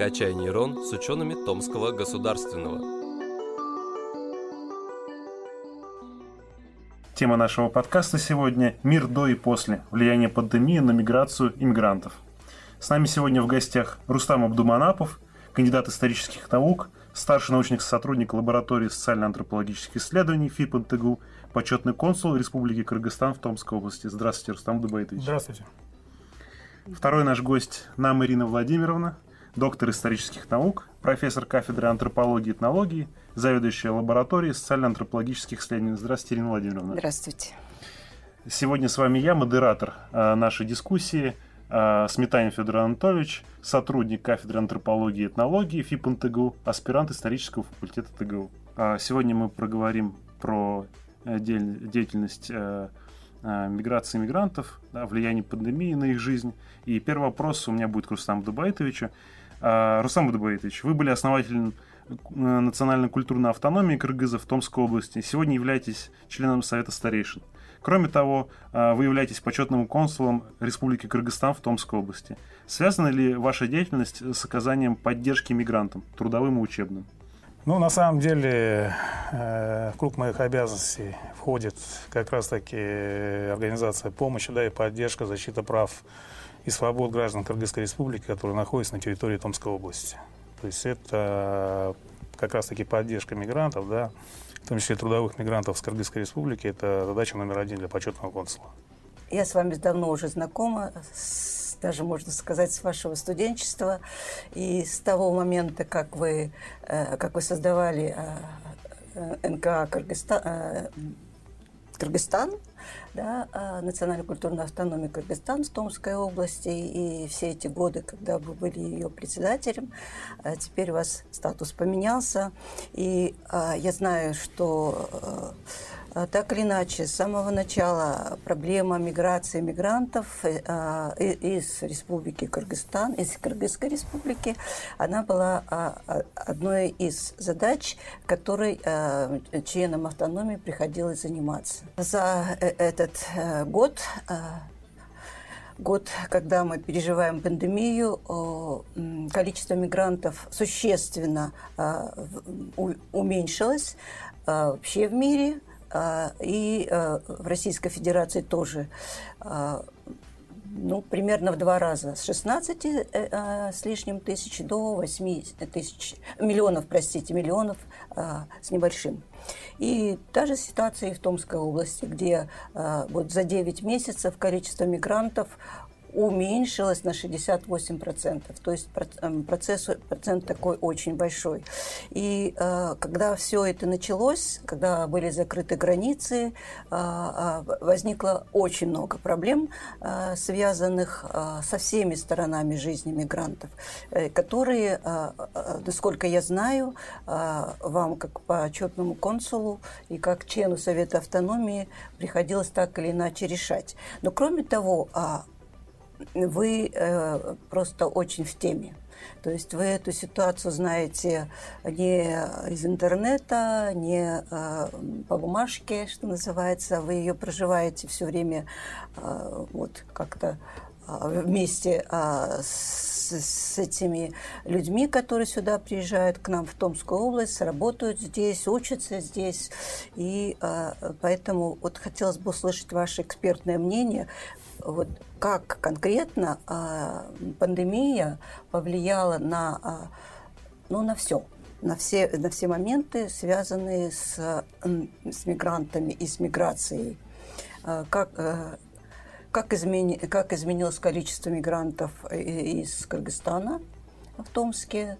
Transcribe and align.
«Качай 0.00 0.32
нейрон» 0.32 0.82
с 0.82 0.94
учеными 0.94 1.34
Томского 1.34 1.92
государственного. 1.92 2.80
Тема 7.14 7.36
нашего 7.36 7.68
подкаста 7.68 8.16
сегодня– 8.16 8.78
«Мир 8.82 9.06
до 9.06 9.26
и 9.26 9.34
после. 9.34 9.84
Влияние 9.90 10.30
пандемии 10.30 10.78
на 10.78 10.92
миграцию 10.92 11.52
иммигрантов». 11.62 12.14
С 12.78 12.88
нами 12.88 13.04
сегодня 13.04 13.42
в 13.42 13.46
гостях 13.46 13.98
Рустам 14.06 14.42
Абдуманапов, 14.42 15.20
кандидат 15.52 15.88
исторических 15.88 16.50
наук, 16.50 16.88
старший 17.12 17.52
научный 17.52 17.78
сотрудник 17.78 18.32
лаборатории 18.32 18.88
социально-антропологических 18.88 19.98
исследований 19.98 20.48
ФИП 20.48 20.76
НТГУ, 20.76 21.20
почетный 21.52 21.92
консул 21.92 22.36
Республики 22.36 22.84
Кыргызстан 22.84 23.34
в 23.34 23.38
Томской 23.38 23.76
области. 23.76 24.06
Здравствуйте, 24.06 24.52
Рустам 24.52 24.80
Дубайтович. 24.80 25.24
Здравствуйте. 25.24 25.66
Второй 26.90 27.22
наш 27.22 27.42
гость– 27.42 27.86
нам 27.98 28.24
Ирина 28.24 28.46
Владимировна, 28.46 29.18
доктор 29.56 29.90
исторических 29.90 30.50
наук, 30.50 30.88
профессор 31.00 31.46
кафедры 31.46 31.88
антропологии 31.88 32.50
и 32.50 32.52
этнологии, 32.52 33.08
заведующая 33.34 33.90
лабораторией 33.90 34.54
социально-антропологических 34.54 35.60
исследований. 35.60 35.96
Здравствуйте, 35.96 36.34
Ирина 36.36 36.50
Владимировна. 36.50 36.94
Здравствуйте. 36.94 37.54
Сегодня 38.48 38.88
с 38.88 38.96
вами 38.96 39.18
я, 39.18 39.34
модератор 39.34 39.94
э, 40.12 40.34
нашей 40.34 40.66
дискуссии, 40.66 41.36
э, 41.68 42.06
Сметанин 42.08 42.50
Федор 42.50 42.78
Анатольевич, 42.78 43.44
сотрудник 43.62 44.22
кафедры 44.22 44.58
антропологии 44.58 45.24
и 45.24 45.26
этнологии 45.26 45.82
ФИП 45.82 46.06
НТГУ, 46.06 46.56
аспирант 46.64 47.10
исторического 47.10 47.64
факультета 47.64 48.08
ТГУ. 48.18 48.50
А 48.76 48.98
сегодня 48.98 49.34
мы 49.34 49.50
проговорим 49.50 50.16
про 50.40 50.86
э, 51.24 51.38
деятельность 51.38 52.50
э, 52.50 52.88
э, 53.42 53.68
миграции 53.68 54.18
мигрантов, 54.18 54.80
да, 54.92 55.06
влияние 55.06 55.44
пандемии 55.44 55.94
на 55.94 56.04
их 56.04 56.18
жизнь. 56.18 56.54
И 56.86 56.98
первый 56.98 57.24
вопрос 57.24 57.68
у 57.68 57.72
меня 57.72 57.88
будет 57.88 58.06
к 58.06 58.10
Рустаму 58.10 58.42
Дубайтовичу. 58.42 59.10
А, 59.60 60.02
Рустам 60.02 60.30
Дубайтович, 60.32 60.84
вы 60.84 60.94
были 60.94 61.10
основателем 61.10 61.74
национальной 62.30 63.08
культурной 63.08 63.50
автономии 63.50 63.96
кыргызов 63.96 64.42
в 64.42 64.46
Томской 64.46 64.82
области. 64.82 65.20
Сегодня 65.20 65.54
являетесь 65.54 66.10
членом 66.28 66.62
Совета 66.62 66.90
старейшин. 66.90 67.42
Кроме 67.82 68.08
того, 68.08 68.48
вы 68.72 69.04
являетесь 69.04 69.40
почетным 69.40 69.86
консулом 69.86 70.44
Республики 70.58 71.06
Кыргызстан 71.06 71.54
в 71.54 71.60
Томской 71.60 71.98
области. 71.98 72.36
Связана 72.66 73.08
ли 73.08 73.34
ваша 73.34 73.68
деятельность 73.68 74.22
с 74.34 74.44
оказанием 74.44 74.96
поддержки 74.96 75.52
мигрантам, 75.52 76.02
трудовым 76.16 76.58
и 76.58 76.60
учебным? 76.60 77.06
Ну, 77.64 77.78
на 77.78 77.88
самом 77.90 78.20
деле, 78.20 78.94
в 79.32 79.94
круг 79.96 80.16
моих 80.16 80.40
обязанностей 80.40 81.14
входит 81.36 81.76
как 82.10 82.32
раз-таки 82.32 82.76
организация 82.76 84.10
помощи 84.10 84.52
да, 84.52 84.66
и 84.66 84.70
поддержка, 84.70 85.24
защита 85.24 85.62
прав 85.62 86.02
и 86.64 86.70
свобод 86.70 87.10
граждан 87.10 87.44
Кыргызской 87.44 87.80
республики, 87.80 88.24
которые 88.26 88.56
находятся 88.56 88.94
на 88.94 89.00
территории 89.00 89.36
Томской 89.36 89.72
области. 89.72 90.16
То 90.60 90.66
есть 90.66 90.84
это 90.84 91.94
как 92.36 92.54
раз-таки 92.54 92.84
поддержка 92.84 93.34
мигрантов, 93.34 93.88
да, 93.88 94.10
в 94.64 94.68
том 94.68 94.78
числе 94.78 94.96
трудовых 94.96 95.38
мигрантов 95.38 95.78
с 95.78 95.80
Кыргызской 95.80 96.18
республики, 96.20 96.66
это 96.66 97.04
задача 97.06 97.36
номер 97.36 97.58
один 97.58 97.78
для 97.78 97.88
почетного 97.88 98.30
консула. 98.30 98.70
Я 99.30 99.44
с 99.44 99.54
вами 99.54 99.74
давно 99.74 100.10
уже 100.10 100.28
знакома, 100.28 100.92
с, 101.14 101.76
даже 101.80 102.02
можно 102.02 102.32
сказать, 102.32 102.72
с 102.72 102.82
вашего 102.82 103.14
студенчества. 103.14 104.00
И 104.54 104.84
с 104.84 104.98
того 105.00 105.32
момента, 105.32 105.84
как 105.84 106.16
вы, 106.16 106.50
э, 106.82 107.16
как 107.16 107.34
вы 107.34 107.40
создавали 107.40 108.14
э, 109.14 109.36
э, 109.42 109.48
НК 109.48 109.88
Кыргызстан, 109.88 110.88
Кыргызстан, 111.96 112.50
да, 113.14 113.80
национальной 113.82 114.24
культурной 114.24 114.64
автономии 114.64 115.08
Кыргызстан 115.08 115.64
в 115.64 115.68
Томской 115.70 116.14
области, 116.14 116.68
и 116.68 117.26
все 117.28 117.50
эти 117.50 117.66
годы, 117.66 118.02
когда 118.02 118.38
вы 118.38 118.54
были 118.54 118.78
ее 118.78 119.10
председателем, 119.10 119.92
теперь 120.58 120.90
у 120.90 120.94
вас 120.94 121.24
статус 121.30 121.72
поменялся, 121.72 122.52
и 122.92 123.34
я 123.52 123.92
знаю, 123.92 124.34
что 124.34 125.54
так 126.12 126.52
или 126.52 126.62
иначе, 126.62 127.06
с 127.06 127.14
самого 127.14 127.50
начала 127.50 128.38
проблема 128.44 128.98
миграции 128.98 129.60
мигрантов 129.60 130.44
из 130.44 131.82
Республики 131.82 132.46
Кыргызстан, 132.46 133.12
из 133.14 133.36
Кыргызской 133.36 133.88
республики, 133.88 134.56
она 134.98 135.22
была 135.22 135.62
одной 136.34 136.88
из 136.88 137.34
задач, 137.38 137.96
которой 138.26 138.80
членам 139.64 140.06
автономии 140.06 140.56
приходилось 140.56 141.22
заниматься. 141.22 141.84
За 141.96 142.58
этот 142.60 143.12
год 143.66 144.00
год, 145.78 146.08
когда 146.28 146.64
мы 146.64 146.78
переживаем 146.78 147.40
пандемию, 147.40 148.20
количество 149.32 149.74
мигрантов 149.74 150.46
существенно 150.50 151.52
уменьшилось 152.76 153.96
вообще 154.46 155.08
в 155.08 155.12
мире. 155.14 155.60
И 156.40 156.88
в 156.90 157.46
Российской 157.46 157.88
Федерации 157.88 158.42
тоже 158.42 158.88
ну, 160.72 161.02
примерно 161.02 161.50
в 161.50 161.58
два 161.58 161.80
раза. 161.80 162.14
С 162.14 162.22
16 162.22 162.84
э, 162.84 163.72
с 163.72 163.84
лишним 163.84 164.20
тысяч 164.20 164.64
до 164.64 164.94
8 164.94 165.42
тысяч, 165.72 166.14
миллионов, 166.38 166.86
простите, 166.86 167.34
миллионов 167.34 167.76
с 168.14 168.70
небольшим. 168.70 169.24
И 169.78 170.16
та 170.32 170.46
же 170.46 170.56
ситуация 170.56 171.10
и 171.10 171.14
в 171.14 171.18
Томской 171.18 171.58
области, 171.58 172.04
где 172.04 172.48
вот 172.72 173.32
за 173.32 173.42
9 173.42 173.82
месяцев 173.82 174.36
количество 174.38 174.84
мигрантов 174.84 175.48
уменьшилось 176.14 177.04
на 177.04 177.10
68%. 177.10 178.42
То 178.62 178.72
есть 178.72 178.88
эм, 179.20 179.44
процесс, 179.44 179.88
процент 180.08 180.46
такой 180.46 180.78
очень 180.80 181.16
большой. 181.16 181.62
И 182.10 182.54
э, 182.56 182.94
когда 182.98 183.36
все 183.36 183.64
это 183.64 183.86
началось, 183.86 184.60
когда 184.66 185.06
были 185.06 185.30
закрыты 185.30 185.76
границы, 185.76 186.52
э, 186.90 186.92
э, 186.92 187.62
возникло 187.80 188.46
очень 188.52 188.88
много 188.88 189.18
проблем, 189.18 189.68
связанных 190.36 191.24
со 191.62 191.78
всеми 191.78 192.14
сторонами 192.14 192.74
жизни 192.76 193.12
мигрантов, 193.12 193.70
которые, 194.32 195.00
насколько 195.86 196.26
я 196.26 196.40
знаю, 196.40 196.94
вам 197.26 198.16
как 198.16 198.40
почетному 198.40 199.14
консулу 199.14 199.80
и 200.08 200.18
как 200.18 200.46
члену 200.46 200.76
Совета 200.76 201.18
автономии 201.18 201.88
приходилось 202.18 202.68
так 202.68 202.98
или 202.98 203.10
иначе 203.10 203.46
решать. 203.46 203.96
Но 204.22 204.30
кроме 204.30 204.62
того, 204.62 205.08
э, 205.14 205.38
вы 206.34 206.90
э, 206.92 207.54
просто 207.68 208.06
очень 208.06 208.44
в 208.44 208.54
теме. 208.56 208.94
То 209.42 209.50
есть 209.50 209.74
вы 209.74 209.84
эту 209.84 210.12
ситуацию 210.12 210.72
знаете 210.72 211.50
не 211.84 212.24
из 212.70 212.84
интернета, 212.84 213.92
не 213.94 214.42
э, 214.50 214.88
по 215.28 215.38
бумажке, 215.38 216.06
что 216.06 216.26
называется. 216.26 217.00
Вы 217.00 217.14
ее 217.14 217.34
проживаете 217.34 218.08
все 218.08 218.26
время 218.26 218.66
э, 219.16 219.66
вот 219.72 220.04
как-то 220.12 220.58
вместе 221.18 222.04
э, 222.08 222.60
с, 222.62 223.32
с 223.32 223.78
этими 223.78 224.32
людьми, 224.64 225.06
которые 225.08 225.46
сюда 225.46 225.78
приезжают 225.78 226.38
к 226.38 226.48
нам 226.48 226.66
в 226.66 226.74
Томскую 226.74 227.20
область, 227.20 227.60
работают 227.60 228.20
здесь, 228.20 228.66
учатся 228.68 229.20
здесь. 229.20 229.70
И 230.16 230.56
э, 230.60 230.92
поэтому 231.20 231.78
вот 231.80 231.98
хотелось 231.98 232.38
бы 232.38 232.50
услышать 232.50 232.92
ваше 232.92 233.22
экспертное 233.22 233.78
мнение 233.78 234.28
вот 234.84 235.08
как 235.38 235.78
конкретно 235.80 236.58
а, 236.66 237.26
пандемия 237.58 238.38
повлияла 238.70 239.38
на, 239.38 239.80
а, 239.82 240.08
ну, 240.88 241.02
на 241.02 241.14
все, 241.14 241.44
на 241.82 241.96
все, 241.96 242.28
на 242.36 242.50
все 242.50 242.68
моменты, 242.68 243.28
связанные 243.28 244.12
с, 244.12 244.64
с 244.84 245.46
мигрантами 245.46 246.12
и 246.12 246.26
с 246.26 246.40
миграцией. 246.40 247.18
А, 247.82 248.04
как, 248.10 248.30
а, 248.36 248.78
как, 249.50 249.72
измени, 249.72 250.16
как 250.16 250.52
изменилось 250.52 250.98
количество 250.98 251.50
мигрантов 251.50 252.12
из 252.32 253.06
Кыргызстана 253.06 253.80
в 254.36 254.48
Томске, 254.50 255.18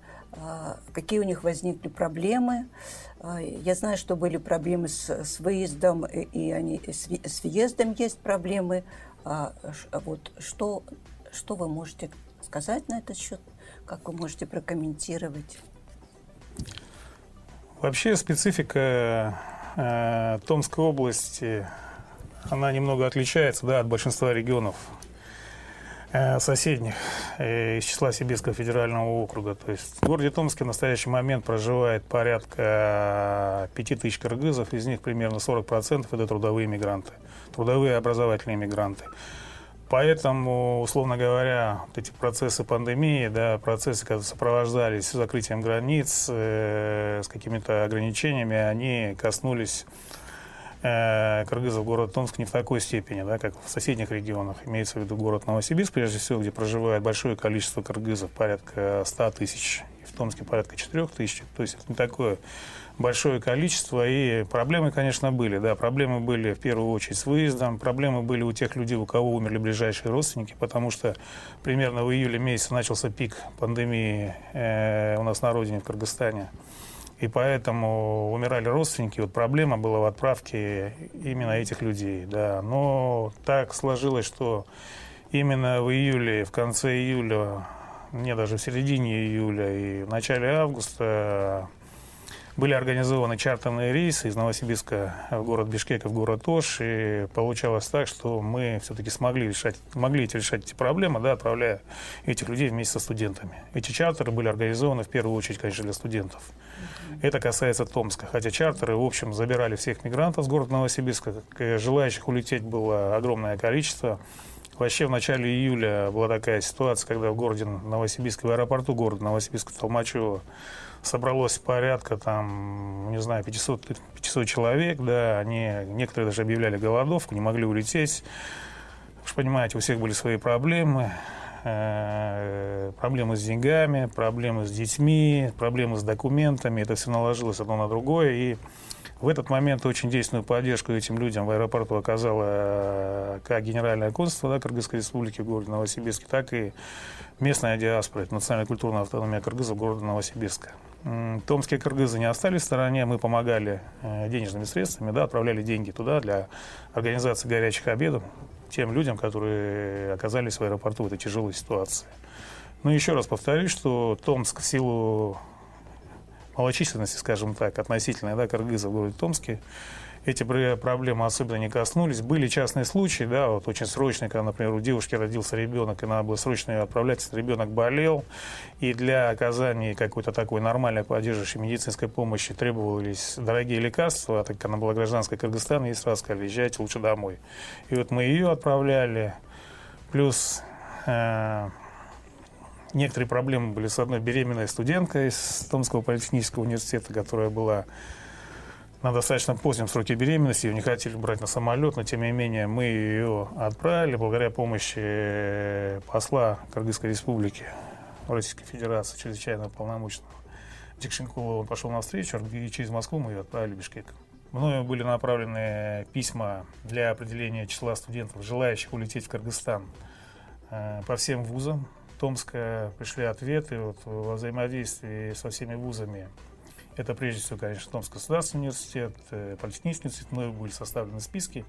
какие 0.92 1.18
у 1.18 1.24
них 1.24 1.42
возникли 1.42 1.88
проблемы. 1.88 2.68
Я 3.38 3.74
знаю, 3.74 3.98
что 3.98 4.16
были 4.16 4.38
проблемы 4.38 4.88
с, 4.88 5.10
с 5.10 5.40
выездом, 5.40 6.06
и 6.06 6.52
они, 6.52 6.80
с 6.86 7.42
въездом 7.42 7.94
есть 7.98 8.18
проблемы. 8.18 8.84
А, 9.24 9.52
вот 9.92 10.32
что, 10.38 10.82
что 11.32 11.54
вы 11.54 11.68
можете 11.68 12.10
сказать 12.42 12.88
на 12.88 12.98
этот 12.98 13.16
счет? 13.16 13.40
Как 13.86 14.06
вы 14.08 14.14
можете 14.14 14.46
прокомментировать? 14.46 15.58
Вообще 17.80 18.16
специфика 18.16 19.38
э, 19.76 20.38
Томской 20.46 20.84
области, 20.84 21.66
она 22.50 22.72
немного 22.72 23.06
отличается 23.06 23.66
да, 23.66 23.80
от 23.80 23.86
большинства 23.86 24.32
регионов 24.32 24.76
соседних 26.12 26.94
э, 27.38 27.78
из 27.78 27.84
числа 27.84 28.12
Сибирского 28.12 28.54
федерального 28.54 29.08
округа. 29.22 29.54
То 29.54 29.72
есть 29.72 29.96
в 30.00 30.06
городе 30.06 30.30
Томске 30.30 30.64
в 30.64 30.66
настоящий 30.66 31.10
момент 31.10 31.44
проживает 31.44 32.04
порядка 32.04 33.68
5 33.74 34.00
тысяч 34.00 34.18
кыргызов, 34.18 34.72
из 34.72 34.86
них 34.86 35.00
примерно 35.00 35.36
40% 35.36 36.06
это 36.10 36.26
трудовые 36.26 36.66
мигранты 36.66 37.12
трудовые 37.50 37.96
образовательные 37.96 38.56
мигранты. 38.56 39.04
Поэтому, 39.88 40.82
условно 40.82 41.16
говоря, 41.16 41.82
вот 41.88 41.98
эти 41.98 42.12
процессы 42.12 42.62
пандемии, 42.62 43.26
да, 43.26 43.58
процессы, 43.58 44.02
которые 44.02 44.22
сопровождались 44.22 45.10
закрытием 45.10 45.60
границ, 45.60 46.28
э, 46.30 47.22
с 47.24 47.28
какими-то 47.28 47.84
ограничениями, 47.84 48.54
они 48.54 49.16
коснулись 49.18 49.86
э, 50.82 51.44
кыргызов 51.46 51.84
город 51.84 52.12
Томск 52.12 52.38
не 52.38 52.44
в 52.44 52.50
такой 52.50 52.80
степени, 52.80 53.22
да, 53.22 53.38
как 53.38 53.54
в 53.64 53.68
соседних 53.68 54.10
регионах. 54.10 54.56
Имеется 54.66 54.98
в 54.98 55.02
виду 55.02 55.16
город 55.16 55.46
Новосибирск, 55.46 55.92
прежде 55.92 56.18
всего, 56.18 56.40
где 56.40 56.50
проживает 56.50 57.02
большое 57.02 57.36
количество 57.36 57.82
кыргызов, 57.82 58.30
порядка 58.30 59.02
100 59.04 59.30
тысяч, 59.32 59.82
и 60.02 60.06
в 60.06 60.12
Томске 60.12 60.44
порядка 60.44 60.76
4 60.76 61.06
тысяч. 61.08 61.42
То 61.56 61.62
есть 61.62 61.74
это 61.74 61.84
не 61.88 61.94
такое 61.94 62.38
большое 63.00 63.40
количество, 63.40 64.06
и 64.06 64.44
проблемы, 64.44 64.90
конечно, 64.90 65.32
были. 65.32 65.58
Да, 65.58 65.74
проблемы 65.74 66.20
были 66.20 66.52
в 66.52 66.60
первую 66.60 66.90
очередь 66.90 67.16
с 67.16 67.26
выездом, 67.26 67.78
проблемы 67.78 68.22
были 68.22 68.42
у 68.42 68.52
тех 68.52 68.76
людей, 68.76 68.96
у 68.96 69.06
кого 69.06 69.34
умерли 69.34 69.56
ближайшие 69.58 70.12
родственники, 70.12 70.54
потому 70.58 70.90
что 70.90 71.16
примерно 71.62 72.04
в 72.04 72.12
июле 72.12 72.38
месяце 72.38 72.74
начался 72.74 73.10
пик 73.10 73.36
пандемии 73.58 74.34
э, 74.52 75.16
у 75.18 75.22
нас 75.22 75.40
на 75.40 75.52
родине, 75.52 75.80
в 75.80 75.84
Кыргызстане. 75.84 76.50
И 77.20 77.28
поэтому 77.28 78.32
умирали 78.32 78.66
родственники. 78.66 79.20
Вот 79.20 79.32
проблема 79.32 79.76
была 79.76 79.98
в 79.98 80.04
отправке 80.04 80.94
именно 81.22 81.52
этих 81.52 81.82
людей. 81.82 82.24
Да. 82.24 82.62
Но 82.62 83.32
так 83.44 83.74
сложилось, 83.74 84.24
что 84.24 84.64
именно 85.30 85.82
в 85.82 85.90
июле, 85.90 86.44
в 86.44 86.50
конце 86.50 86.96
июля, 86.96 87.66
не 88.12 88.34
даже 88.34 88.56
в 88.56 88.60
середине 88.60 89.26
июля 89.26 89.70
и 89.70 90.02
в 90.04 90.08
начале 90.08 90.48
августа 90.48 91.68
были 92.60 92.74
организованы 92.74 93.38
чартерные 93.38 93.90
рейсы 93.90 94.28
из 94.28 94.36
Новосибирска 94.36 95.14
в 95.30 95.42
город 95.44 95.68
Бишкек 95.68 96.04
и 96.04 96.08
в 96.08 96.12
город 96.12 96.42
Ош, 96.46 96.76
и 96.80 97.26
получалось 97.32 97.86
так, 97.86 98.06
что 98.06 98.42
мы 98.42 98.78
все-таки 98.82 99.08
смогли 99.08 99.48
решать, 99.48 99.76
могли 99.94 100.26
решать 100.26 100.64
эти 100.64 100.74
проблемы, 100.74 101.20
да, 101.20 101.32
отправляя 101.32 101.80
этих 102.26 102.50
людей 102.50 102.68
вместе 102.68 102.92
со 102.92 102.98
студентами. 103.00 103.64
Эти 103.72 103.92
чартеры 103.92 104.30
были 104.30 104.48
организованы 104.48 105.04
в 105.04 105.08
первую 105.08 105.34
очередь, 105.34 105.56
конечно, 105.56 105.84
для 105.84 105.94
студентов. 105.94 106.42
Это 107.22 107.40
касается 107.40 107.86
Томска, 107.86 108.26
хотя 108.26 108.50
чартеры, 108.50 108.94
в 108.94 109.02
общем, 109.02 109.32
забирали 109.32 109.74
всех 109.74 110.04
мигрантов 110.04 110.44
с 110.44 110.48
города 110.48 110.72
Новосибирска, 110.72 111.42
желающих 111.58 112.28
улететь 112.28 112.62
было 112.62 113.16
огромное 113.16 113.56
количество. 113.56 114.20
Вообще 114.78 115.06
в 115.06 115.10
начале 115.10 115.46
июля 115.46 116.10
была 116.10 116.28
такая 116.28 116.60
ситуация, 116.60 117.08
когда 117.08 117.30
в 117.30 117.36
городе 117.36 117.64
Новосибирске, 117.64 118.48
в 118.48 118.50
аэропорту 118.50 118.94
города 118.94 119.24
Новосибирска 119.24 119.72
Толмачева 119.72 120.42
собралось 121.02 121.58
порядка 121.58 122.16
там, 122.16 123.10
не 123.10 123.20
знаю, 123.20 123.44
500, 123.44 123.86
500 124.14 124.46
человек, 124.46 124.98
да, 125.00 125.38
они, 125.40 125.70
некоторые 125.86 126.26
даже 126.30 126.42
объявляли 126.42 126.76
голодовку, 126.76 127.34
не 127.34 127.40
могли 127.40 127.64
улететь. 127.64 128.22
Вы 129.22 129.28
же 129.28 129.34
понимаете, 129.34 129.78
у 129.78 129.80
всех 129.80 129.98
были 129.98 130.12
свои 130.12 130.36
проблемы, 130.36 131.10
э, 131.64 132.92
проблемы 133.00 133.36
с 133.36 133.42
деньгами, 133.42 134.06
проблемы 134.06 134.66
с 134.66 134.70
детьми, 134.70 135.50
проблемы 135.58 135.96
с 135.96 136.02
документами, 136.02 136.82
это 136.82 136.94
все 136.94 137.10
наложилось 137.10 137.60
одно 137.60 137.76
на 137.76 137.88
другое, 137.88 138.32
и 138.32 138.56
в 139.20 139.28
этот 139.28 139.50
момент 139.50 139.84
очень 139.84 140.08
действенную 140.08 140.44
поддержку 140.44 140.92
этим 140.92 141.18
людям 141.18 141.44
в 141.44 141.50
аэропорту 141.50 141.96
оказала 141.96 142.44
э, 142.46 143.40
как 143.44 143.64
Генеральное 143.64 144.10
консульство 144.10 144.48
да, 144.48 144.58
Кыргызской 144.58 144.96
республики 144.96 145.42
в 145.42 145.44
городе 145.44 145.70
Новосибирске, 145.70 146.26
так 146.28 146.52
и 146.54 146.72
местная 147.38 147.76
диаспора, 147.76 148.26
национальная 148.30 148.66
культурная 148.66 149.02
автономия 149.02 149.40
кыргызов 149.40 149.76
города 149.76 150.04
Новосибирска. 150.04 150.72
Томские 151.46 151.80
кыргызы 151.80 152.18
не 152.18 152.26
остались 152.26 152.62
в 152.62 152.64
стороне, 152.64 153.06
мы 153.06 153.18
помогали 153.18 153.80
э, 154.02 154.28
денежными 154.28 154.64
средствами, 154.64 155.12
да, 155.12 155.24
отправляли 155.24 155.62
деньги 155.62 155.92
туда 155.92 156.20
для 156.20 156.48
организации 156.92 157.48
горячих 157.48 157.88
обедов 157.88 158.22
тем 158.68 158.92
людям, 158.92 159.16
которые 159.16 160.12
оказались 160.12 160.58
в 160.58 160.62
аэропорту 160.62 161.04
в 161.04 161.06
этой 161.06 161.16
тяжелой 161.16 161.54
ситуации. 161.54 162.06
Но 162.82 162.92
еще 162.92 163.14
раз 163.14 163.26
повторюсь, 163.26 163.70
что 163.70 164.18
Томск 164.22 164.60
в 164.60 164.64
силу 164.64 165.38
малочисленности, 166.56 167.16
скажем 167.16 167.54
так, 167.54 167.78
относительной 167.78 168.36
да, 168.36 168.46
кыргызов 168.46 168.90
в 168.90 168.94
городе 168.94 169.14
Томске, 169.18 169.58
эти 170.26 170.42
проблемы 170.42 171.24
особенно 171.24 171.56
не 171.56 171.70
коснулись. 171.70 172.20
Были 172.20 172.46
частные 172.46 172.84
случаи, 172.84 173.24
да, 173.24 173.48
вот 173.48 173.68
очень 173.68 173.86
срочные, 173.86 174.28
когда, 174.28 174.44
например, 174.44 174.74
у 174.74 174.80
девушки 174.80 175.14
родился 175.14 175.56
ребенок, 175.56 176.02
и 176.02 176.06
надо 176.06 176.24
было 176.24 176.36
срочно 176.36 176.72
ее 176.72 176.82
отправлять, 176.82 177.20
если 177.20 177.36
ребенок 177.36 177.70
болел, 177.70 178.24
и 178.80 178.92
для 178.92 179.30
оказания 179.30 179.94
какой-то 179.94 180.32
такой 180.32 180.60
нормальной 180.60 181.04
поддерживающей 181.04 181.58
медицинской 181.58 182.08
помощи 182.08 182.52
требовались 182.52 183.36
дорогие 183.38 183.80
лекарства, 183.80 184.40
а 184.40 184.44
так 184.44 184.56
как 184.56 184.66
она 184.66 184.76
была 184.76 184.92
гражданской 184.92 185.38
Кыргызстана, 185.38 185.86
ей 185.86 185.94
сразу 185.94 186.20
сказали, 186.20 186.44
езжайте 186.44 186.82
лучше 186.82 186.98
домой. 186.98 187.38
И 187.88 187.94
вот 187.94 188.10
мы 188.10 188.24
ее 188.24 188.50
отправляли, 188.50 189.32
плюс 190.12 190.62
э, 191.06 191.68
некоторые 192.92 193.26
проблемы 193.26 193.72
были 193.72 193.86
с 193.86 193.98
одной 193.98 194.20
беременной 194.20 194.68
студенткой 194.68 195.28
из 195.28 195.66
Томского 195.70 196.02
политехнического 196.02 196.64
университета, 196.64 197.14
которая 197.14 197.48
была 197.48 197.86
на 199.02 199.12
достаточно 199.12 199.56
позднем 199.56 199.88
сроке 199.88 200.14
беременности, 200.14 200.66
ее 200.66 200.74
не 200.74 200.82
хотели 200.82 201.16
брать 201.16 201.40
на 201.40 201.46
самолет, 201.46 201.96
но 201.96 202.02
тем 202.02 202.20
не 202.22 202.32
менее 202.32 202.66
мы 202.66 202.84
ее 202.84 203.48
отправили 203.56 204.16
благодаря 204.16 204.50
помощи 204.50 204.98
э, 204.98 206.00
посла 206.06 206.58
Кыргызской 206.72 207.10
республики 207.10 207.64
Российской 208.28 208.64
Федерации, 208.64 209.18
чрезвычайно 209.18 209.70
полномочного 209.70 210.30
Дикшенкова. 210.98 211.60
Он 211.60 211.66
пошел 211.66 211.90
навстречу, 211.90 212.38
и 212.52 212.70
через 212.70 212.90
Москву 212.90 213.18
мы 213.18 213.32
ее 213.32 213.40
отправили 213.40 213.74
в 213.74 213.78
Бишкек. 213.78 214.06
Мною 214.52 214.84
были 214.84 215.02
направлены 215.02 216.06
письма 216.12 216.66
для 216.84 217.10
определения 217.10 217.66
числа 217.66 217.94
студентов, 217.94 218.42
желающих 218.42 218.92
улететь 218.92 219.24
в 219.24 219.28
Кыргызстан 219.28 219.84
э, 220.70 221.02
по 221.06 221.16
всем 221.16 221.44
вузам. 221.44 221.86
Томска 222.18 222.92
пришли 222.98 223.24
ответы 223.24 223.78
вот, 223.80 223.96
во 224.04 224.34
взаимодействии 224.34 225.32
со 225.32 225.48
всеми 225.48 225.74
вузами 225.74 226.28
это 227.00 227.14
прежде 227.14 227.40
всего, 227.40 227.58
конечно, 227.58 227.90
Томский 227.90 228.14
государственный 228.14 228.60
университет, 228.60 229.14
э, 229.30 229.56
Политехнический 229.60 230.08
университет, 230.08 230.32
мной 230.32 230.50
были 230.50 230.70
составлены 230.70 231.20
списки. 231.20 231.64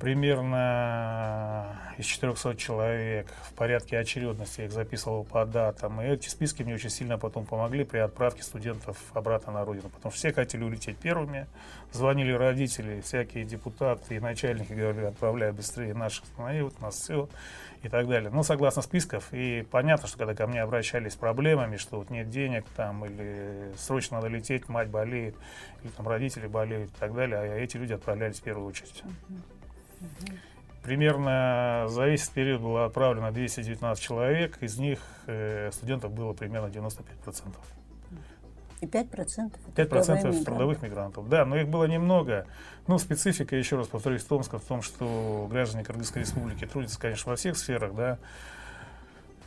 Примерно 0.00 1.78
из 1.98 2.06
400 2.06 2.56
человек 2.56 3.26
в 3.48 3.54
порядке 3.54 3.96
очередности 3.98 4.60
я 4.60 4.66
их 4.66 4.72
записывал 4.72 5.24
по 5.24 5.46
датам. 5.46 6.00
И 6.00 6.06
эти 6.06 6.28
списки 6.28 6.62
мне 6.62 6.74
очень 6.74 6.90
сильно 6.90 7.16
потом 7.16 7.46
помогли 7.46 7.84
при 7.84 7.98
отправке 7.98 8.42
студентов 8.42 8.98
обратно 9.14 9.52
на 9.52 9.64
родину. 9.64 9.88
Потому 9.88 10.10
что 10.10 10.18
все 10.18 10.32
хотели 10.32 10.64
улететь 10.64 10.96
первыми. 10.96 11.46
Звонили 11.92 12.32
родители, 12.32 13.00
всякие 13.02 13.44
депутаты 13.44 14.16
и 14.16 14.20
начальники 14.20 14.72
говорили, 14.72 15.06
отправляй 15.06 15.52
быстрее 15.52 15.94
наших 15.94 16.24
сыновей, 16.34 16.62
вот 16.62 16.80
нас 16.80 16.96
все 16.96 17.28
и 17.84 17.88
так 17.88 18.08
далее. 18.08 18.30
Ну, 18.30 18.42
согласно 18.42 18.82
списков, 18.82 19.28
и 19.32 19.64
понятно, 19.70 20.08
что 20.08 20.18
когда 20.18 20.34
ко 20.34 20.46
мне 20.46 20.62
обращались 20.62 21.12
с 21.12 21.16
проблемами, 21.16 21.76
что 21.76 21.98
вот 21.98 22.10
нет 22.10 22.30
денег 22.30 22.64
там, 22.76 23.04
или 23.04 23.72
срочно 23.76 24.16
надо 24.16 24.28
лететь, 24.28 24.68
мать 24.68 24.88
болеет, 24.88 25.36
или 25.82 25.90
там 25.92 26.08
родители 26.08 26.46
болеют 26.46 26.90
и 26.90 26.98
так 26.98 27.14
далее, 27.14 27.38
а 27.38 27.44
эти 27.56 27.76
люди 27.76 27.92
отправлялись 27.92 28.40
в 28.40 28.42
первую 28.42 28.66
очередь. 28.66 29.04
Примерно 30.82 31.86
за 31.88 32.06
весь 32.06 32.28
период 32.28 32.60
было 32.60 32.84
отправлено 32.84 33.32
219 33.32 34.02
человек, 34.04 34.62
из 34.62 34.78
них 34.78 34.98
э, 35.26 35.70
студентов 35.72 36.12
было 36.12 36.34
примерно 36.34 36.66
95%. 36.66 37.54
И 38.82 38.86
5%? 38.86 39.52
5% 39.74 40.44
трудовых 40.44 40.82
мигрантов. 40.82 41.26
Да, 41.30 41.46
но 41.46 41.56
их 41.56 41.68
было 41.68 41.84
немного. 41.84 42.46
Ну, 42.86 42.98
специфика, 42.98 43.56
еще 43.56 43.76
раз 43.76 43.88
повторюсь, 43.88 44.24
Томска 44.24 44.58
в 44.58 44.64
том, 44.64 44.82
что 44.82 45.48
граждане 45.50 45.84
Кыргызской 45.84 46.20
республики 46.20 46.66
трудятся, 46.66 47.00
конечно, 47.00 47.30
во 47.30 47.36
всех 47.36 47.56
сферах, 47.56 47.94
да, 47.94 48.18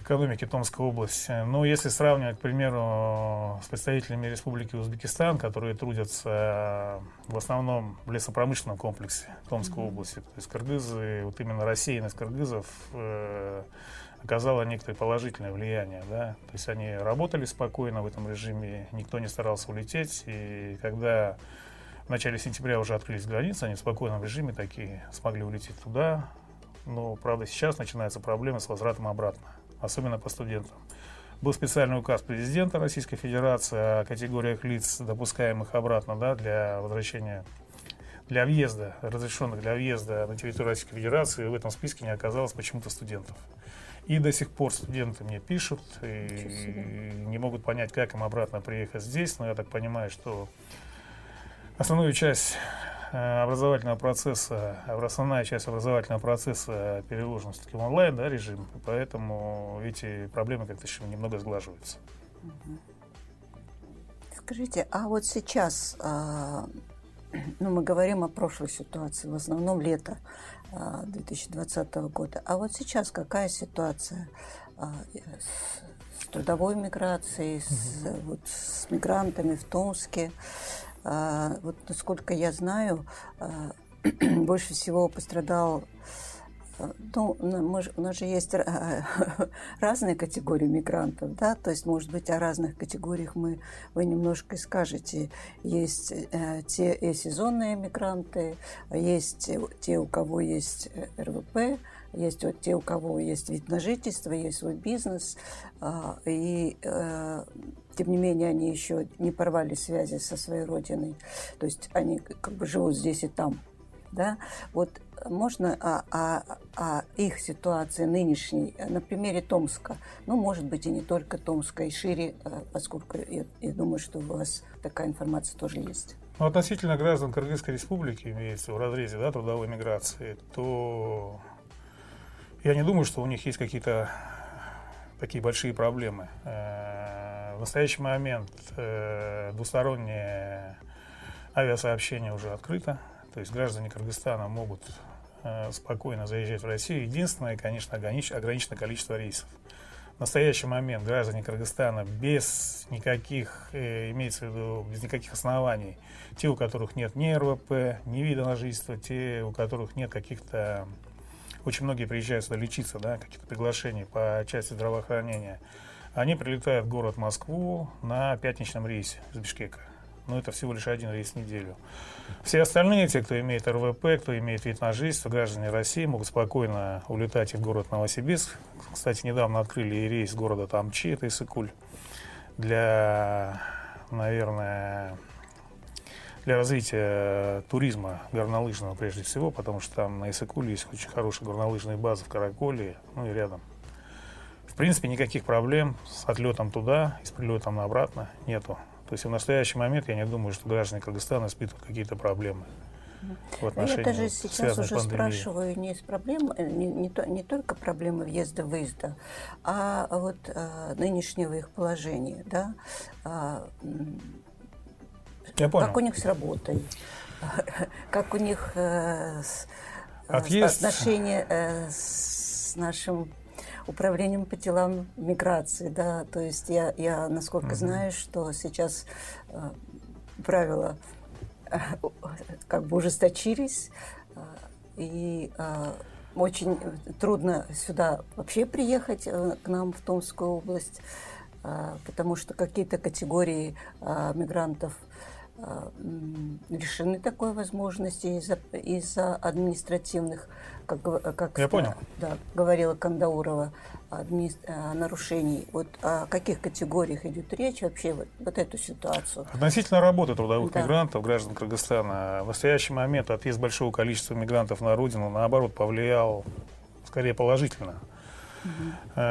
экономики 0.08 0.46
Томской 0.46 0.86
области. 0.86 1.44
Но 1.46 1.66
если 1.66 1.90
сравнивать, 1.90 2.38
к 2.38 2.40
примеру, 2.40 3.60
с 3.62 3.68
представителями 3.68 4.28
Республики 4.28 4.76
Узбекистан, 4.76 5.38
которые 5.38 5.76
трудятся 5.76 7.02
в 7.28 7.36
основном 7.36 7.98
в 8.06 8.12
лесопромышленном 8.14 8.78
комплексе 8.78 9.28
Томской 9.50 9.84
mm-hmm. 9.84 9.88
области, 9.88 10.16
то 10.16 10.32
есть 10.38 10.48
кыргызы, 10.48 11.22
вот 11.26 11.38
именно 11.42 11.66
рассеянность 11.66 12.16
кыргызов 12.16 12.68
э, 12.94 13.64
оказала 14.24 14.62
некоторое 14.62 14.96
положительное 14.96 15.52
влияние. 15.52 16.04
Да? 16.10 16.36
То 16.46 16.54
есть 16.54 16.70
они 16.70 16.96
работали 16.96 17.44
спокойно 17.44 18.02
в 18.02 18.08
этом 18.08 18.30
режиме, 18.30 18.88
никто 18.94 19.20
не 19.20 19.28
старался 19.28 19.70
улететь. 19.70 20.24
И 20.26 20.78
когда 20.82 21.36
в 22.06 22.10
начале 22.10 22.38
сентября 22.38 22.80
уже 22.80 22.96
открылись 22.96 23.26
границы, 23.26 23.66
они 23.66 23.76
в 23.76 23.80
спокойном 23.80 24.24
режиме 24.24 24.54
такие 24.54 25.04
смогли 25.12 25.44
улететь 25.44 25.78
туда. 25.84 26.30
Но, 26.86 27.18
правда, 27.18 27.46
сейчас 27.46 27.78
начинаются 27.78 28.22
проблемы 28.22 28.62
с 28.62 28.70
возвратом 28.70 29.08
обратно, 29.08 29.46
особенно 29.80 30.20
по 30.20 30.30
студентам. 30.30 30.78
Был 31.42 31.54
специальный 31.54 32.00
указ 32.00 32.22
президента 32.24 32.80
Российской 32.80 33.16
Федерации 33.16 34.02
о 34.02 34.06
категориях 34.06 34.64
лиц, 34.64 34.98
допускаемых 35.00 35.76
обратно 35.76 36.16
да, 36.16 36.36
для 36.36 36.82
возвращения 36.82 37.46
для 38.28 38.46
въезда, 38.46 38.96
разрешенных 39.02 39.62
для 39.62 39.74
въезда 39.74 40.28
на 40.28 40.36
территорию 40.36 40.70
Российской 40.70 40.96
Федерации, 40.96 41.46
в 41.48 41.54
этом 41.54 41.72
списке 41.72 42.06
не 42.06 42.12
оказалось 42.12 42.54
почему-то 42.54 42.90
студентов. 42.90 43.38
И 44.06 44.20
до 44.20 44.32
сих 44.32 44.50
пор 44.50 44.74
студенты 44.74 45.24
мне 45.24 45.40
пишут 45.40 45.82
и 46.02 47.14
не 47.28 47.38
могут 47.38 47.64
понять, 47.64 47.92
как 47.92 48.14
им 48.14 48.24
обратно 48.24 48.62
приехать 48.62 49.04
здесь. 49.04 49.38
Но 49.38 49.48
я 49.48 49.56
так 49.56 49.68
понимаю, 49.68 50.10
что 50.10 50.48
основную 51.78 52.14
часть 52.14 52.58
образовательного 53.12 53.98
процесса, 53.98 54.78
основная 54.88 55.44
часть 55.44 55.68
образовательного 55.68 56.20
процесса 56.20 57.04
переложена 57.10 57.54
все-таки 57.54 57.78
в 57.78 57.80
онлайн 57.80 58.16
да, 58.16 58.30
режим, 58.30 58.68
поэтому 58.86 59.82
эти 59.84 60.28
проблемы 60.28 60.66
как-то 60.66 60.86
еще 60.86 61.04
немного 61.04 61.40
сглаживаются. 61.40 61.98
Скажите, 64.36 64.88
а 64.92 65.08
вот 65.08 65.26
сейчас, 65.26 65.98
а, 66.00 66.68
ну, 67.60 67.70
мы 67.70 67.84
говорим 67.84 68.24
о 68.24 68.30
прошлой 68.30 68.70
ситуации, 68.70 69.28
в 69.28 69.36
основном 69.36 69.82
лето 69.82 70.18
2020 70.72 71.88
а, 71.96 72.02
года, 72.04 72.42
а 72.46 72.58
вот 72.58 72.72
сейчас 72.74 73.12
какая 73.12 73.50
ситуация 73.50 74.30
а, 74.78 74.94
с 76.22 76.28
трудовой 76.28 76.76
миграцией, 76.76 77.62
с, 77.62 78.06
вот, 78.24 78.40
с 78.46 78.90
мигрантами 78.90 79.56
в 79.56 79.64
Томске? 79.66 80.32
Вот 81.08 81.76
насколько 81.88 82.34
я 82.34 82.52
знаю, 82.52 83.06
больше 84.22 84.74
всего 84.74 85.08
пострадал 85.08 85.84
ну, 87.16 87.36
мы, 87.40 87.84
у 87.96 88.02
нас 88.02 88.18
же 88.18 88.26
есть 88.26 88.54
разные 89.80 90.16
категории 90.16 90.68
мигрантов, 90.68 91.36
да, 91.36 91.56
то 91.56 91.72
есть, 91.72 91.86
может 91.86 92.12
быть, 92.12 92.30
о 92.30 92.40
разных 92.40 92.78
категориях 92.78 93.36
мы, 93.36 93.60
вы 93.94 94.06
немножко 94.06 94.58
скажете. 94.58 95.30
Есть 95.64 96.12
э, 96.12 96.62
те 96.68 96.94
и 96.94 97.14
сезонные 97.14 97.76
мигранты, 97.76 98.58
есть 98.92 99.52
те, 99.80 99.98
у 99.98 100.06
кого 100.06 100.40
есть 100.40 100.90
э, 100.94 101.08
РВП, 101.18 101.80
есть 102.14 102.44
вот 102.44 102.62
те, 102.62 102.76
у 102.76 102.82
кого 102.82 103.20
есть 103.20 103.50
вид 103.50 103.68
на 103.70 103.80
жительство, 103.80 104.32
есть 104.32 104.60
свой 104.60 104.76
бизнес, 104.76 105.38
э, 105.82 106.14
и 106.26 106.78
э, 106.82 107.44
тем 107.98 108.12
не 108.12 108.18
менее 108.18 108.50
они 108.50 108.70
еще 108.70 109.08
не 109.18 109.32
порвали 109.32 109.74
связи 109.74 110.18
со 110.18 110.38
своей 110.38 110.64
родиной, 110.64 111.16
то 111.60 111.66
есть 111.66 111.90
они 111.94 112.20
как 112.20 112.54
бы 112.54 112.66
живут 112.66 112.96
здесь 112.96 113.24
и 113.24 113.28
там, 113.28 113.60
да, 114.12 114.38
вот 114.74 115.02
можно 115.26 115.74
о, 115.76 116.04
о, 116.12 116.44
о 116.76 117.04
их 117.18 117.40
ситуации 117.40 118.06
нынешней 118.06 118.76
на 118.88 119.02
примере 119.02 119.42
Томска. 119.42 119.98
Ну, 120.28 120.38
может 120.38 120.66
быть, 120.66 120.86
и 120.86 120.90
не 120.90 121.02
только 121.02 121.38
Томска, 121.38 121.84
и 121.84 121.90
шире, 121.90 122.36
э, 122.46 122.62
поскольку 122.72 123.18
я, 123.18 123.46
я 123.62 123.74
думаю, 123.74 124.00
что 124.00 124.20
у 124.20 124.22
вас 124.22 124.64
такая 124.84 125.08
информация 125.08 125.58
тоже 125.58 125.80
есть. 125.80 126.16
Ну, 126.40 126.46
относительно 126.46 126.98
граждан 126.98 127.34
Кыргызской 127.34 127.74
республики, 127.74 128.28
имеется 128.28 128.72
в 128.72 128.78
разрезе 128.78 129.18
да, 129.18 129.32
трудовой 129.32 129.68
миграции, 129.68 130.38
то 130.54 131.42
я 132.64 132.76
не 132.76 132.84
думаю, 132.84 133.06
что 133.06 133.22
у 133.22 133.26
них 133.26 133.46
есть 133.46 133.58
какие-то 133.58 134.10
такие 135.20 135.42
большие 135.42 135.74
проблемы. 135.74 136.30
Э, 136.44 137.56
в 137.56 137.60
настоящий 137.60 138.02
момент 138.02 138.52
э, 138.76 139.52
двустороннее 139.54 140.78
авиасообщение 141.56 142.34
уже 142.34 142.52
открыто. 142.52 143.00
То 143.34 143.40
есть 143.40 143.52
граждане 143.52 143.90
Кыргызстана 143.90 144.48
могут 144.48 144.82
э, 145.44 145.72
спокойно 145.72 146.28
заезжать 146.28 146.62
в 146.62 146.66
Россию. 146.66 147.04
Единственное, 147.04 147.58
конечно, 147.58 147.98
ограниченное 147.98 148.78
количество 148.78 149.18
рейсов. 149.18 149.48
В 150.18 150.20
настоящий 150.20 150.66
момент 150.66 151.04
граждане 151.04 151.44
Кыргызстана 151.44 152.04
без 152.04 152.88
никаких, 152.90 153.70
имеется 153.72 154.48
в 154.48 154.50
виду, 154.50 154.88
без 154.90 155.04
никаких 155.04 155.34
оснований, 155.34 155.96
те, 156.38 156.48
у 156.48 156.56
которых 156.56 156.96
нет 156.96 157.16
ни 157.16 157.32
РВП, 157.32 158.04
ни 158.06 158.22
вида 158.22 158.44
на 158.44 158.56
жительство, 158.56 158.98
те, 158.98 159.44
у 159.44 159.52
которых 159.52 159.96
нет 159.96 160.10
каких-то... 160.10 160.88
Очень 161.68 161.84
многие 161.84 162.06
приезжают 162.06 162.46
сюда 162.46 162.56
лечиться, 162.56 162.98
да, 162.98 163.18
каких-то 163.18 163.46
приглашений 163.46 164.06
по 164.06 164.42
части 164.48 164.72
здравоохранения. 164.72 165.60
Они 166.14 166.34
прилетают 166.36 166.86
в 166.86 166.88
город 166.88 167.18
Москву 167.18 167.90
на 168.02 168.38
пятничном 168.38 168.88
рейсе 168.88 169.18
из 169.34 169.40
Бишкека 169.40 169.82
но 170.28 170.38
это 170.38 170.52
всего 170.52 170.74
лишь 170.74 170.88
один 170.88 171.12
рейс 171.12 171.32
в 171.32 171.36
неделю. 171.36 171.76
Все 172.44 172.62
остальные, 172.62 173.08
те, 173.08 173.22
кто 173.22 173.40
имеет 173.40 173.68
РВП, 173.68 174.22
кто 174.22 174.38
имеет 174.38 174.66
вид 174.66 174.82
на 174.82 174.92
жительство, 174.92 175.30
граждане 175.30 175.70
России 175.70 176.06
могут 176.06 176.28
спокойно 176.28 177.04
улетать 177.08 177.54
и 177.54 177.58
в 177.58 177.62
город 177.62 177.92
Новосибирск. 177.92 178.58
Кстати, 178.94 179.26
недавно 179.26 179.60
открыли 179.60 179.96
и 179.96 180.10
рейс 180.10 180.34
города 180.34 180.68
Тамчи, 180.68 181.10
это 181.10 181.28
Исыкуль, 181.28 181.72
для, 182.58 183.62
наверное, 184.12 185.18
для 186.48 186.56
развития 186.56 187.62
туризма 187.70 188.22
горнолыжного 188.32 188.96
прежде 188.96 189.22
всего, 189.22 189.52
потому 189.52 189.82
что 189.82 189.96
там 189.96 190.20
на 190.20 190.30
Исыкуле 190.30 190.72
есть 190.72 190.88
очень 190.94 191.10
хорошая 191.10 191.46
горнолыжная 191.46 191.98
база 191.98 192.24
в 192.24 192.30
Караколе, 192.30 192.96
ну 193.16 193.30
и 193.30 193.34
рядом. 193.34 193.60
В 194.66 194.74
принципе, 194.76 195.10
никаких 195.10 195.44
проблем 195.44 195.98
с 196.08 196.24
отлетом 196.24 196.72
туда 196.72 197.20
и 197.22 197.26
с 197.26 197.32
прилетом 197.32 197.82
обратно 197.82 198.30
нету. 198.48 198.78
То 199.10 199.14
есть 199.14 199.26
в 199.26 199.30
настоящий 199.30 199.78
момент 199.78 200.08
я 200.08 200.16
не 200.16 200.26
думаю, 200.26 200.54
что 200.54 200.70
граждане 200.70 201.02
Кыргызстана 201.02 201.48
испытывают 201.48 201.86
какие-то 201.86 202.16
проблемы. 202.16 202.64
В 203.60 203.68
отношении, 203.68 203.98
я 203.98 204.06
даже 204.06 204.30
сейчас 204.30 204.78
уже 204.78 205.02
спрашиваю 205.02 205.78
не, 205.78 205.96
с 205.96 206.00
проблем, 206.00 206.54
э, 206.56 206.66
не, 206.66 206.88
не, 206.88 207.10
то, 207.10 207.28
не 207.28 207.44
только 207.44 207.76
проблемы 207.76 208.24
въезда-выезда, 208.24 209.18
а 209.66 210.08
вот 210.12 210.38
а, 210.56 210.94
нынешнего 210.96 211.56
их 211.56 211.70
положения. 211.72 212.46
Да? 212.46 212.74
А, 213.26 213.68
я 215.58 215.70
понял. 215.70 215.88
Как 215.88 215.98
у 215.98 216.00
них 216.00 216.18
с 216.18 216.26
работой, 216.26 216.84
как 218.12 218.34
у 218.34 218.38
них 218.38 218.72
а, 218.76 219.42
Отъезд. 220.28 220.78
отношения 220.78 221.46
а, 221.50 221.88
с 221.90 222.76
нашим 222.76 223.32
управлением 223.88 224.46
по 224.46 224.56
делам 224.56 225.08
миграции, 225.16 225.90
да, 225.90 226.26
то 226.26 226.40
есть 226.40 226.70
я, 226.70 226.94
я 226.98 227.28
насколько 227.30 227.68
угу. 227.68 227.76
знаю, 227.76 228.12
что 228.12 228.52
сейчас 228.52 229.06
э, 229.50 229.70
правила 230.46 230.98
э, 231.72 231.78
как 232.68 232.84
бы 232.84 232.98
ужесточились, 232.98 233.90
э, 234.36 234.40
и 234.98 235.52
э, 235.58 235.92
очень 236.36 236.78
трудно 237.20 237.66
сюда 237.74 238.22
вообще 238.36 238.66
приехать 238.66 239.24
э, 239.26 239.56
к 239.64 239.68
нам 239.70 239.94
в 239.94 240.02
Томскую 240.02 240.52
область, 240.52 241.02
э, 241.64 241.96
потому 242.06 242.36
что 242.36 242.54
какие-то 242.54 242.98
категории 242.98 243.76
э, 244.02 244.32
мигрантов 244.36 244.94
э, 244.94 245.37
лишены 246.70 247.20
такой 247.20 247.54
возможности 247.54 248.28
из-за 248.28 248.60
из 248.74 249.18
административных 249.18 250.48
как, 250.88 251.36
как 251.36 251.58
Я 251.58 251.68
понял. 251.68 251.94
Да, 252.18 252.38
говорила 252.56 252.96
Кандаурова, 252.96 253.74
адми... 254.10 254.52
Э, 254.64 254.94
нарушений. 254.94 255.68
Вот 255.74 255.88
о 256.02 256.26
каких 256.28 256.62
категориях 256.62 257.26
идет 257.26 257.54
речь 257.54 257.82
вообще, 257.82 258.14
вот, 258.14 258.28
вот 258.40 258.58
эту 258.58 258.78
ситуацию? 258.78 259.46
Относительно 259.54 260.00
работы 260.00 260.34
трудовых 260.34 260.72
да. 260.72 260.82
мигрантов, 260.82 261.22
граждан 261.24 261.56
Кыргызстана, 261.56 262.42
в 262.44 262.48
настоящий 262.48 262.94
момент 262.94 263.30
отъезд 263.30 263.60
большого 263.60 263.92
количества 263.92 264.34
мигрантов 264.34 264.80
на 264.80 264.96
родину, 264.96 265.30
наоборот, 265.30 265.76
повлиял 265.76 266.46
скорее 267.06 267.34
положительно. 267.34 267.96
Угу. 268.64 269.22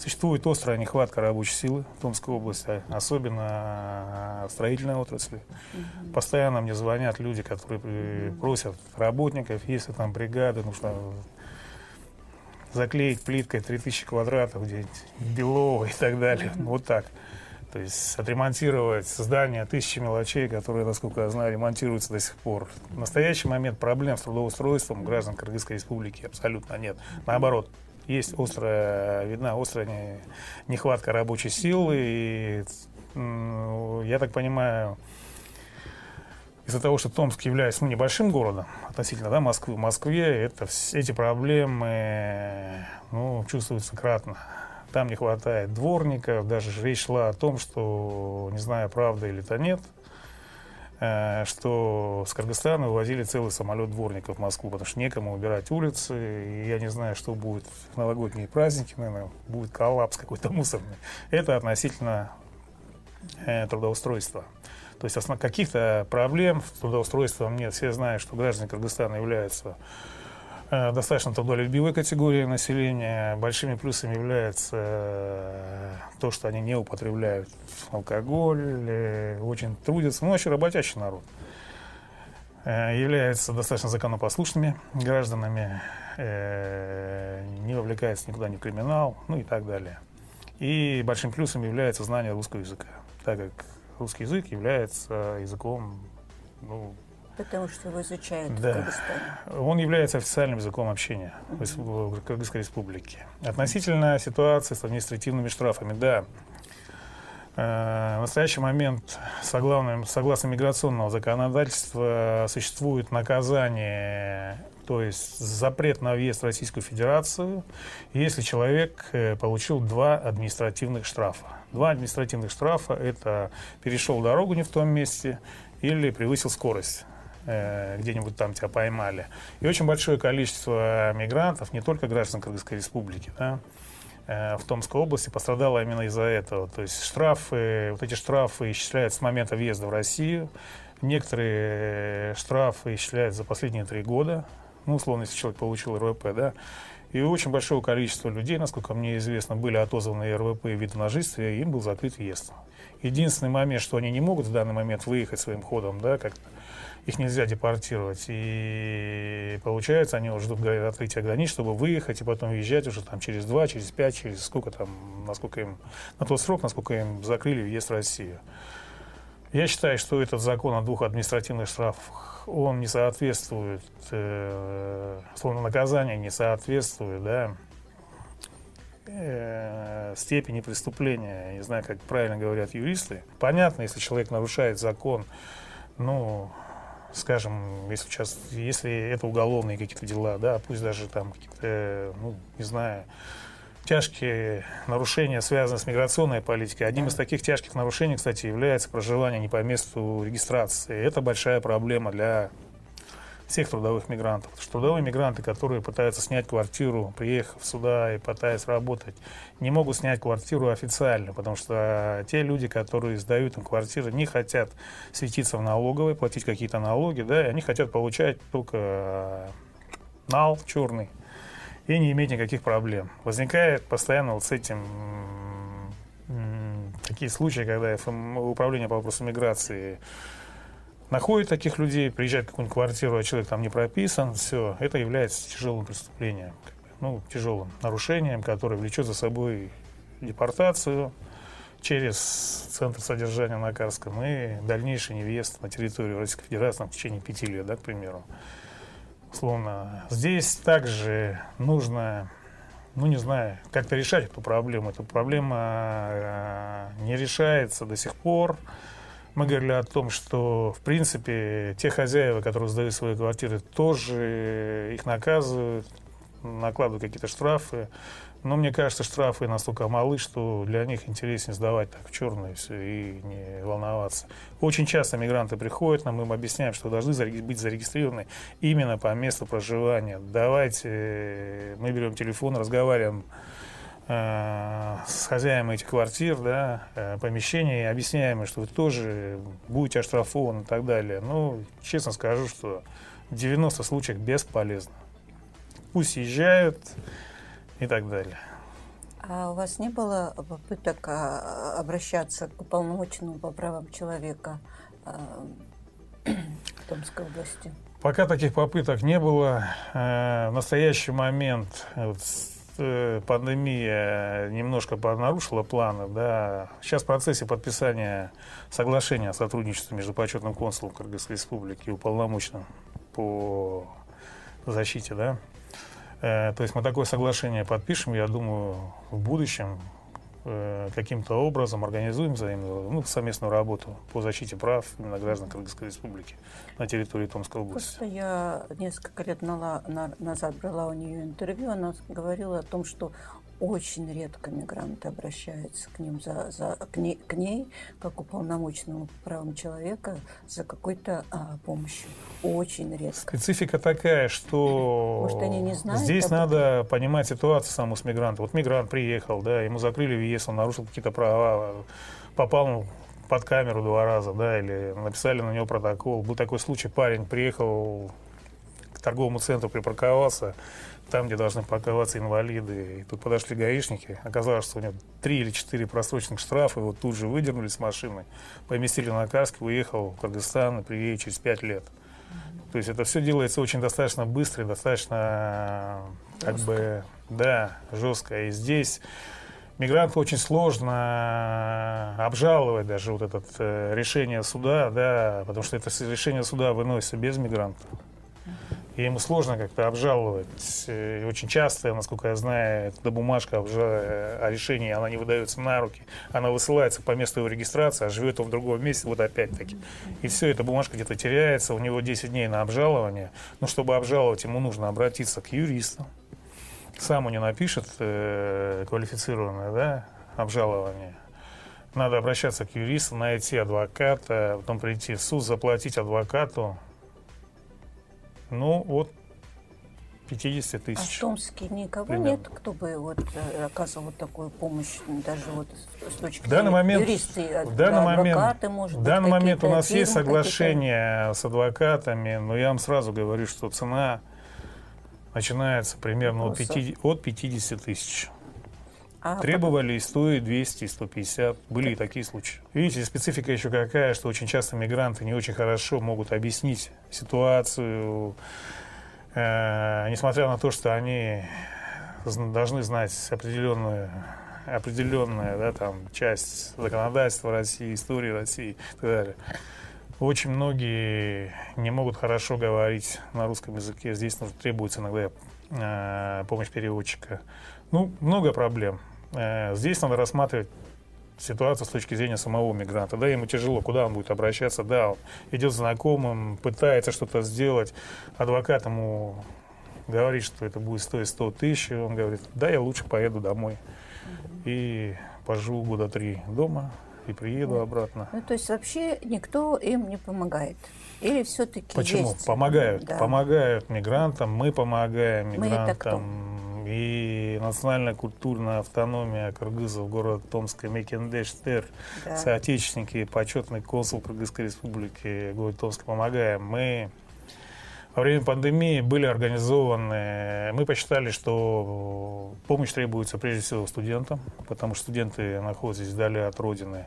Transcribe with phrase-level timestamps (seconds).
[0.00, 5.42] Существует острая нехватка рабочей силы в Томской области, особенно в строительной отрасли.
[5.74, 6.12] Угу.
[6.14, 10.94] Постоянно мне звонят люди, которые просят работников, если там бригады, нужно
[12.72, 14.88] заклеить плиткой 3000 квадратов где-нибудь,
[15.36, 16.50] Белово и так далее.
[16.56, 16.62] Угу.
[16.62, 17.04] Вот так.
[17.70, 22.68] То есть отремонтировать здание, тысячи мелочей, которые, насколько я знаю, ремонтируются до сих пор.
[22.88, 26.96] В настоящий момент проблем с трудоустройством граждан Кыргызской республики абсолютно нет.
[27.26, 27.68] Наоборот,
[28.10, 30.20] есть острая, видна острая
[30.68, 31.96] нехватка рабочей силы.
[31.96, 32.64] И,
[33.14, 34.98] я так понимаю,
[36.66, 41.12] из-за того, что Томск является ну, небольшим городом относительно да, Москвы, в Москве это, эти
[41.12, 44.36] проблемы ну, чувствуются кратно.
[44.92, 49.58] Там не хватает дворников, даже речь шла о том, что, не знаю, правда или это
[49.58, 49.80] нет–
[51.00, 56.14] что с Кыргызстана вывозили целый самолет дворников в Москву, потому что некому убирать улицы.
[56.46, 57.64] И я не знаю, что будет
[57.94, 60.96] в новогодние праздники, наверное, будет коллапс какой-то мусорный.
[61.30, 62.32] Это относительно
[63.46, 64.44] э, трудоустройства.
[64.98, 67.72] То есть каких-то проблем с трудоустройством нет.
[67.72, 69.74] Все знают, что граждане Кыргызстана являются э,
[70.70, 73.36] достаточно трудолюбивой категории населения.
[73.36, 77.48] Большими плюсами является э, то, что они не употребляют
[77.90, 81.22] алкоголь, э, очень трудятся, ну, вообще работящий народ.
[82.64, 85.80] Э, являются достаточно законопослушными гражданами,
[86.18, 89.98] э, не вовлекается никуда ни в криминал, ну и так далее.
[90.58, 92.88] И большим плюсом является знание русского языка,
[93.24, 93.64] так как
[93.98, 96.00] русский язык является языком,
[96.60, 96.94] ну,
[97.44, 98.72] Потому что его изучают в Да.
[98.74, 99.58] Кыргызстане.
[99.60, 103.26] он является официальным языком общения в Рес- в Кыргызской республике.
[103.44, 106.24] Относительно ситуации с административными штрафами, да.
[107.56, 116.42] Э, В настоящий момент, согласно, согласно миграционного законодательства, существует наказание, то есть запрет на въезд
[116.42, 117.64] в Российскую Федерацию,
[118.12, 121.46] если человек э, получил два административных штрафа.
[121.72, 123.50] Два административных штрафа– это
[123.82, 125.38] перешел дорогу не в том месте
[125.80, 127.04] или превысил скорость
[127.98, 129.26] где-нибудь там тебя поймали.
[129.60, 133.58] И очень большое количество мигрантов, не только граждан Кыргызской республики, да,
[134.26, 136.68] э, в Томской области пострадало именно из-за этого.
[136.68, 140.48] То есть штрафы, вот эти штрафы исчисляются с момента въезда в Россию.
[141.02, 144.44] Некоторые э, штрафы исчисляются за последние три года.
[144.86, 146.52] Ну, условно, если человек получил РВП, да.
[147.12, 150.76] И очень большого количества людей, насколько мне известно, были отозваны РВП и
[151.08, 152.52] жительство, и им был закрыт въезд.
[153.02, 156.34] Единственный момент, что они не могут в данный момент выехать своим ходом, да, как
[157.06, 158.26] их нельзя депортировать.
[158.28, 163.44] И получается, они уже ждут открытия границ, чтобы выехать и потом въезжать уже там через
[163.44, 164.88] два, через пять, через сколько там,
[165.26, 165.78] насколько им,
[166.18, 168.38] на тот срок, насколько им закрыли въезд в Россию.
[169.52, 176.16] Я считаю, что этот закон о двух административных штрафах, он не соответствует, э, словно наказание
[176.16, 177.56] не соответствует, да,
[179.06, 181.54] э, степени преступления.
[181.54, 183.24] Не знаю, как правильно говорят юристы.
[183.40, 185.24] Понятно, если человек нарушает закон,
[185.98, 186.52] ну,
[187.12, 192.64] скажем, если сейчас, если это уголовные какие-то дела, да, пусть даже там какие-то, ну, не
[192.64, 193.04] знаю,
[193.90, 196.84] тяжкие нарушения, связанные с миграционной политикой.
[196.84, 200.96] Одним из таких тяжких нарушений, кстати, является проживание не по месту регистрации.
[201.04, 202.50] Это большая проблема для
[203.48, 204.48] всех трудовых мигрантов.
[204.50, 209.16] Потому что трудовые мигранты, которые пытаются снять квартиру, приехав сюда и пытаясь работать,
[209.58, 214.70] не могут снять квартиру официально, потому что те люди, которые сдают им квартиры, не хотят
[215.10, 219.48] светиться в налоговой, платить какие-то налоги, да, и они хотят получать только э,
[220.28, 221.10] нал черный
[221.86, 223.10] и не иметь никаких проблем.
[223.24, 224.84] Возникает постоянно вот с этим
[227.02, 229.98] такие случаи, когда ФМ управление по вопросам миграции
[231.10, 235.50] находит таких людей, приезжает в какую-нибудь квартиру, а человек там не прописан, все, это является
[235.50, 236.52] тяжелым преступлением,
[237.00, 239.70] ну, тяжелым нарушением, которое влечет за собой
[240.20, 241.12] депортацию
[241.80, 247.46] через центр содержания на Карском и дальнейший невъезд на территорию Российской Федерации в течение пяти
[247.46, 248.22] лет, да, к примеру.
[249.32, 252.30] Словно здесь также нужно,
[252.94, 254.90] ну не знаю, как-то решать эту проблему.
[254.90, 258.56] Эта проблема э, не решается до сих пор.
[259.36, 265.06] Мы говорили о том, что, в принципе, те хозяева, которые сдают свои квартиры, тоже их
[265.06, 265.86] наказывают,
[266.42, 267.88] накладывают какие-то штрафы.
[268.42, 272.74] Но мне кажется, штрафы настолько малы, что для них интереснее сдавать так в черное все
[272.74, 274.26] и не волноваться.
[274.60, 278.26] Очень часто мигранты приходят, нам им объясняем, что должны быть зарегистрированы
[278.60, 280.18] именно по месту проживания.
[280.18, 283.24] Давайте, э, мы берем телефон, разговариваем
[284.08, 290.64] э, с хозяином этих квартир, да, э, помещений, объясняем, что вы тоже будете оштрафованы и
[290.64, 291.20] так далее.
[291.20, 292.82] Ну, честно скажу, что
[293.28, 294.94] в 90 случаях бесполезно.
[295.92, 296.78] Пусть езжают
[297.80, 298.38] и так далее.
[299.22, 304.60] А у вас не было попыток а, обращаться к уполномоченному по правам человека
[305.04, 305.46] а,
[306.88, 307.72] Томской области?
[308.00, 309.64] Пока таких попыток не было.
[309.92, 316.08] Э, В настоящий момент э, пандемия немножко нарушила планы.
[316.08, 316.70] Да.
[316.80, 318.32] Сейчас в процессе подписания
[318.70, 322.64] соглашения о сотрудничестве между почетным консулом Кыргызской Республики и уполномоченным
[323.12, 323.86] по
[324.66, 325.14] защите.
[325.14, 325.36] Да.
[326.22, 328.76] Э, То есть мы такое соглашение подпишем, я думаю,
[329.10, 329.78] в будущем
[330.44, 336.36] э, каким-то образом организуем взаимную, ну, совместную работу по защите прав именно граждан Кыргызской Республики
[336.78, 337.98] на территории Томской области.
[337.98, 343.12] Просто я несколько лет назад брала у нее интервью, она говорила о том, что
[343.60, 347.68] очень редко мигранты обращаются к ним за, за к, ней, к ней,
[348.00, 350.16] как уполномоченному по правам человека,
[350.48, 352.08] за какой-то а, помощью.
[352.42, 353.36] Очень редко.
[353.36, 358.46] Специфика такая, что Может, они не знают здесь об надо понимать ситуацию саму с мигрантом.
[358.46, 361.74] Вот мигрант приехал, да, ему закрыли въезд, он нарушил какие-то права,
[362.36, 362.86] попал
[363.28, 366.22] под камеру два раза, да, или написали на него протокол.
[366.22, 368.10] Был такой случай, парень приехал
[368.92, 370.54] к торговому центру припарковался,
[371.10, 373.00] там, где должны парковаться инвалиды.
[373.00, 374.18] И тут подошли гаишники.
[374.22, 376.80] Оказалось, что у него три или четыре просроченных штрафа.
[376.80, 378.24] Его тут же выдернули с машины,
[378.68, 381.84] поместили на каске, уехал в Кыргызстан и приедет через пять лет.
[382.72, 386.02] То есть это все делается очень достаточно быстро и достаточно,
[386.40, 386.70] как жестко.
[386.70, 388.46] бы, да, жестко.
[388.46, 389.00] И здесь
[389.78, 396.44] мигранту очень сложно обжаловать даже вот это э, решение суда, да, потому что это решение
[396.44, 397.82] суда выносится без мигранта
[399.00, 400.46] и ему сложно как-то обжаловать.
[400.86, 406.02] И очень часто, насколько я знаю, эта бумажка о решении, она не выдается на руки,
[406.32, 409.78] она высылается по месту его регистрации, а живет он в другом месте, вот опять-таки.
[410.20, 413.30] И все, эта бумажка где-то теряется, у него 10 дней на обжалование.
[413.60, 416.06] Но чтобы обжаловать, ему нужно обратиться к юристу.
[416.98, 421.14] Сам он не напишет э, квалифицированное да, обжалование.
[421.94, 426.76] Надо обращаться к юристу, найти адвоката, потом прийти в суд, заплатить адвокату,
[428.50, 429.10] ну, от
[430.30, 430.98] 50 тысяч.
[430.98, 432.28] А в Томске никого примерно.
[432.28, 435.66] нет, кто бы вот э, оказывал такую помощь, даже вот
[436.08, 439.68] с точки в данный момент, юристы, в данный адвокаты, момент, может В данный момент у
[439.68, 444.20] нас есть соглашение с адвокатами, но я вам сразу говорю, что цена
[445.34, 448.30] начинается примерно от 50, от 50 тысяч.
[449.22, 451.56] А Требовали и 100, и 200, и 150.
[451.68, 452.60] Были и такие случаи.
[452.72, 458.34] Видите, специфика еще какая, что очень часто мигранты не очень хорошо могут объяснить ситуацию,
[459.34, 461.42] э, несмотря на то, что они
[462.24, 464.10] должны знать определенную
[464.66, 469.36] определенная да, там, часть законодательства России, истории России и так далее.
[470.18, 474.14] Очень многие не могут хорошо говорить на русском языке.
[474.14, 475.30] Здесь требуется иногда
[475.70, 477.40] э, помощь переводчика.
[477.90, 479.00] Ну, много проблем.
[479.32, 480.68] Э, здесь надо рассматривать
[481.38, 483.16] ситуацию с точки зрения самого мигранта.
[483.16, 484.84] Да, ему тяжело, куда он будет обращаться.
[484.84, 485.16] Да, он
[485.50, 487.94] идет знакомым, пытается что-то сделать.
[488.36, 489.36] Адвокат ему
[490.06, 491.92] говорит, что это будет стоить 100 тысяч.
[491.92, 493.78] Он говорит, да, я лучше поеду домой.
[494.64, 495.14] И
[495.46, 496.92] поживу года три дома
[497.26, 498.28] и приеду ну, обратно.
[498.32, 500.76] Ну, то есть вообще никто им не помогает?
[501.20, 502.30] Или все-таки Почему?
[502.30, 502.46] Есть?
[502.46, 503.04] Помогают.
[503.04, 503.18] Да.
[503.18, 506.22] Помогают мигрантам, мы помогаем мигрантам.
[506.22, 511.86] Мы и национальная культурная автономия кыргызов города Томска Мекендеш Тер,
[512.24, 512.36] да.
[512.36, 516.64] соотечественники, почетный консул Кыргызской республики город Томска помогаем.
[516.64, 517.10] Мы
[518.14, 525.04] во время пандемии были организованы, мы посчитали, что помощь требуется прежде всего студентам, потому что
[525.04, 527.06] студенты находятся вдали от родины.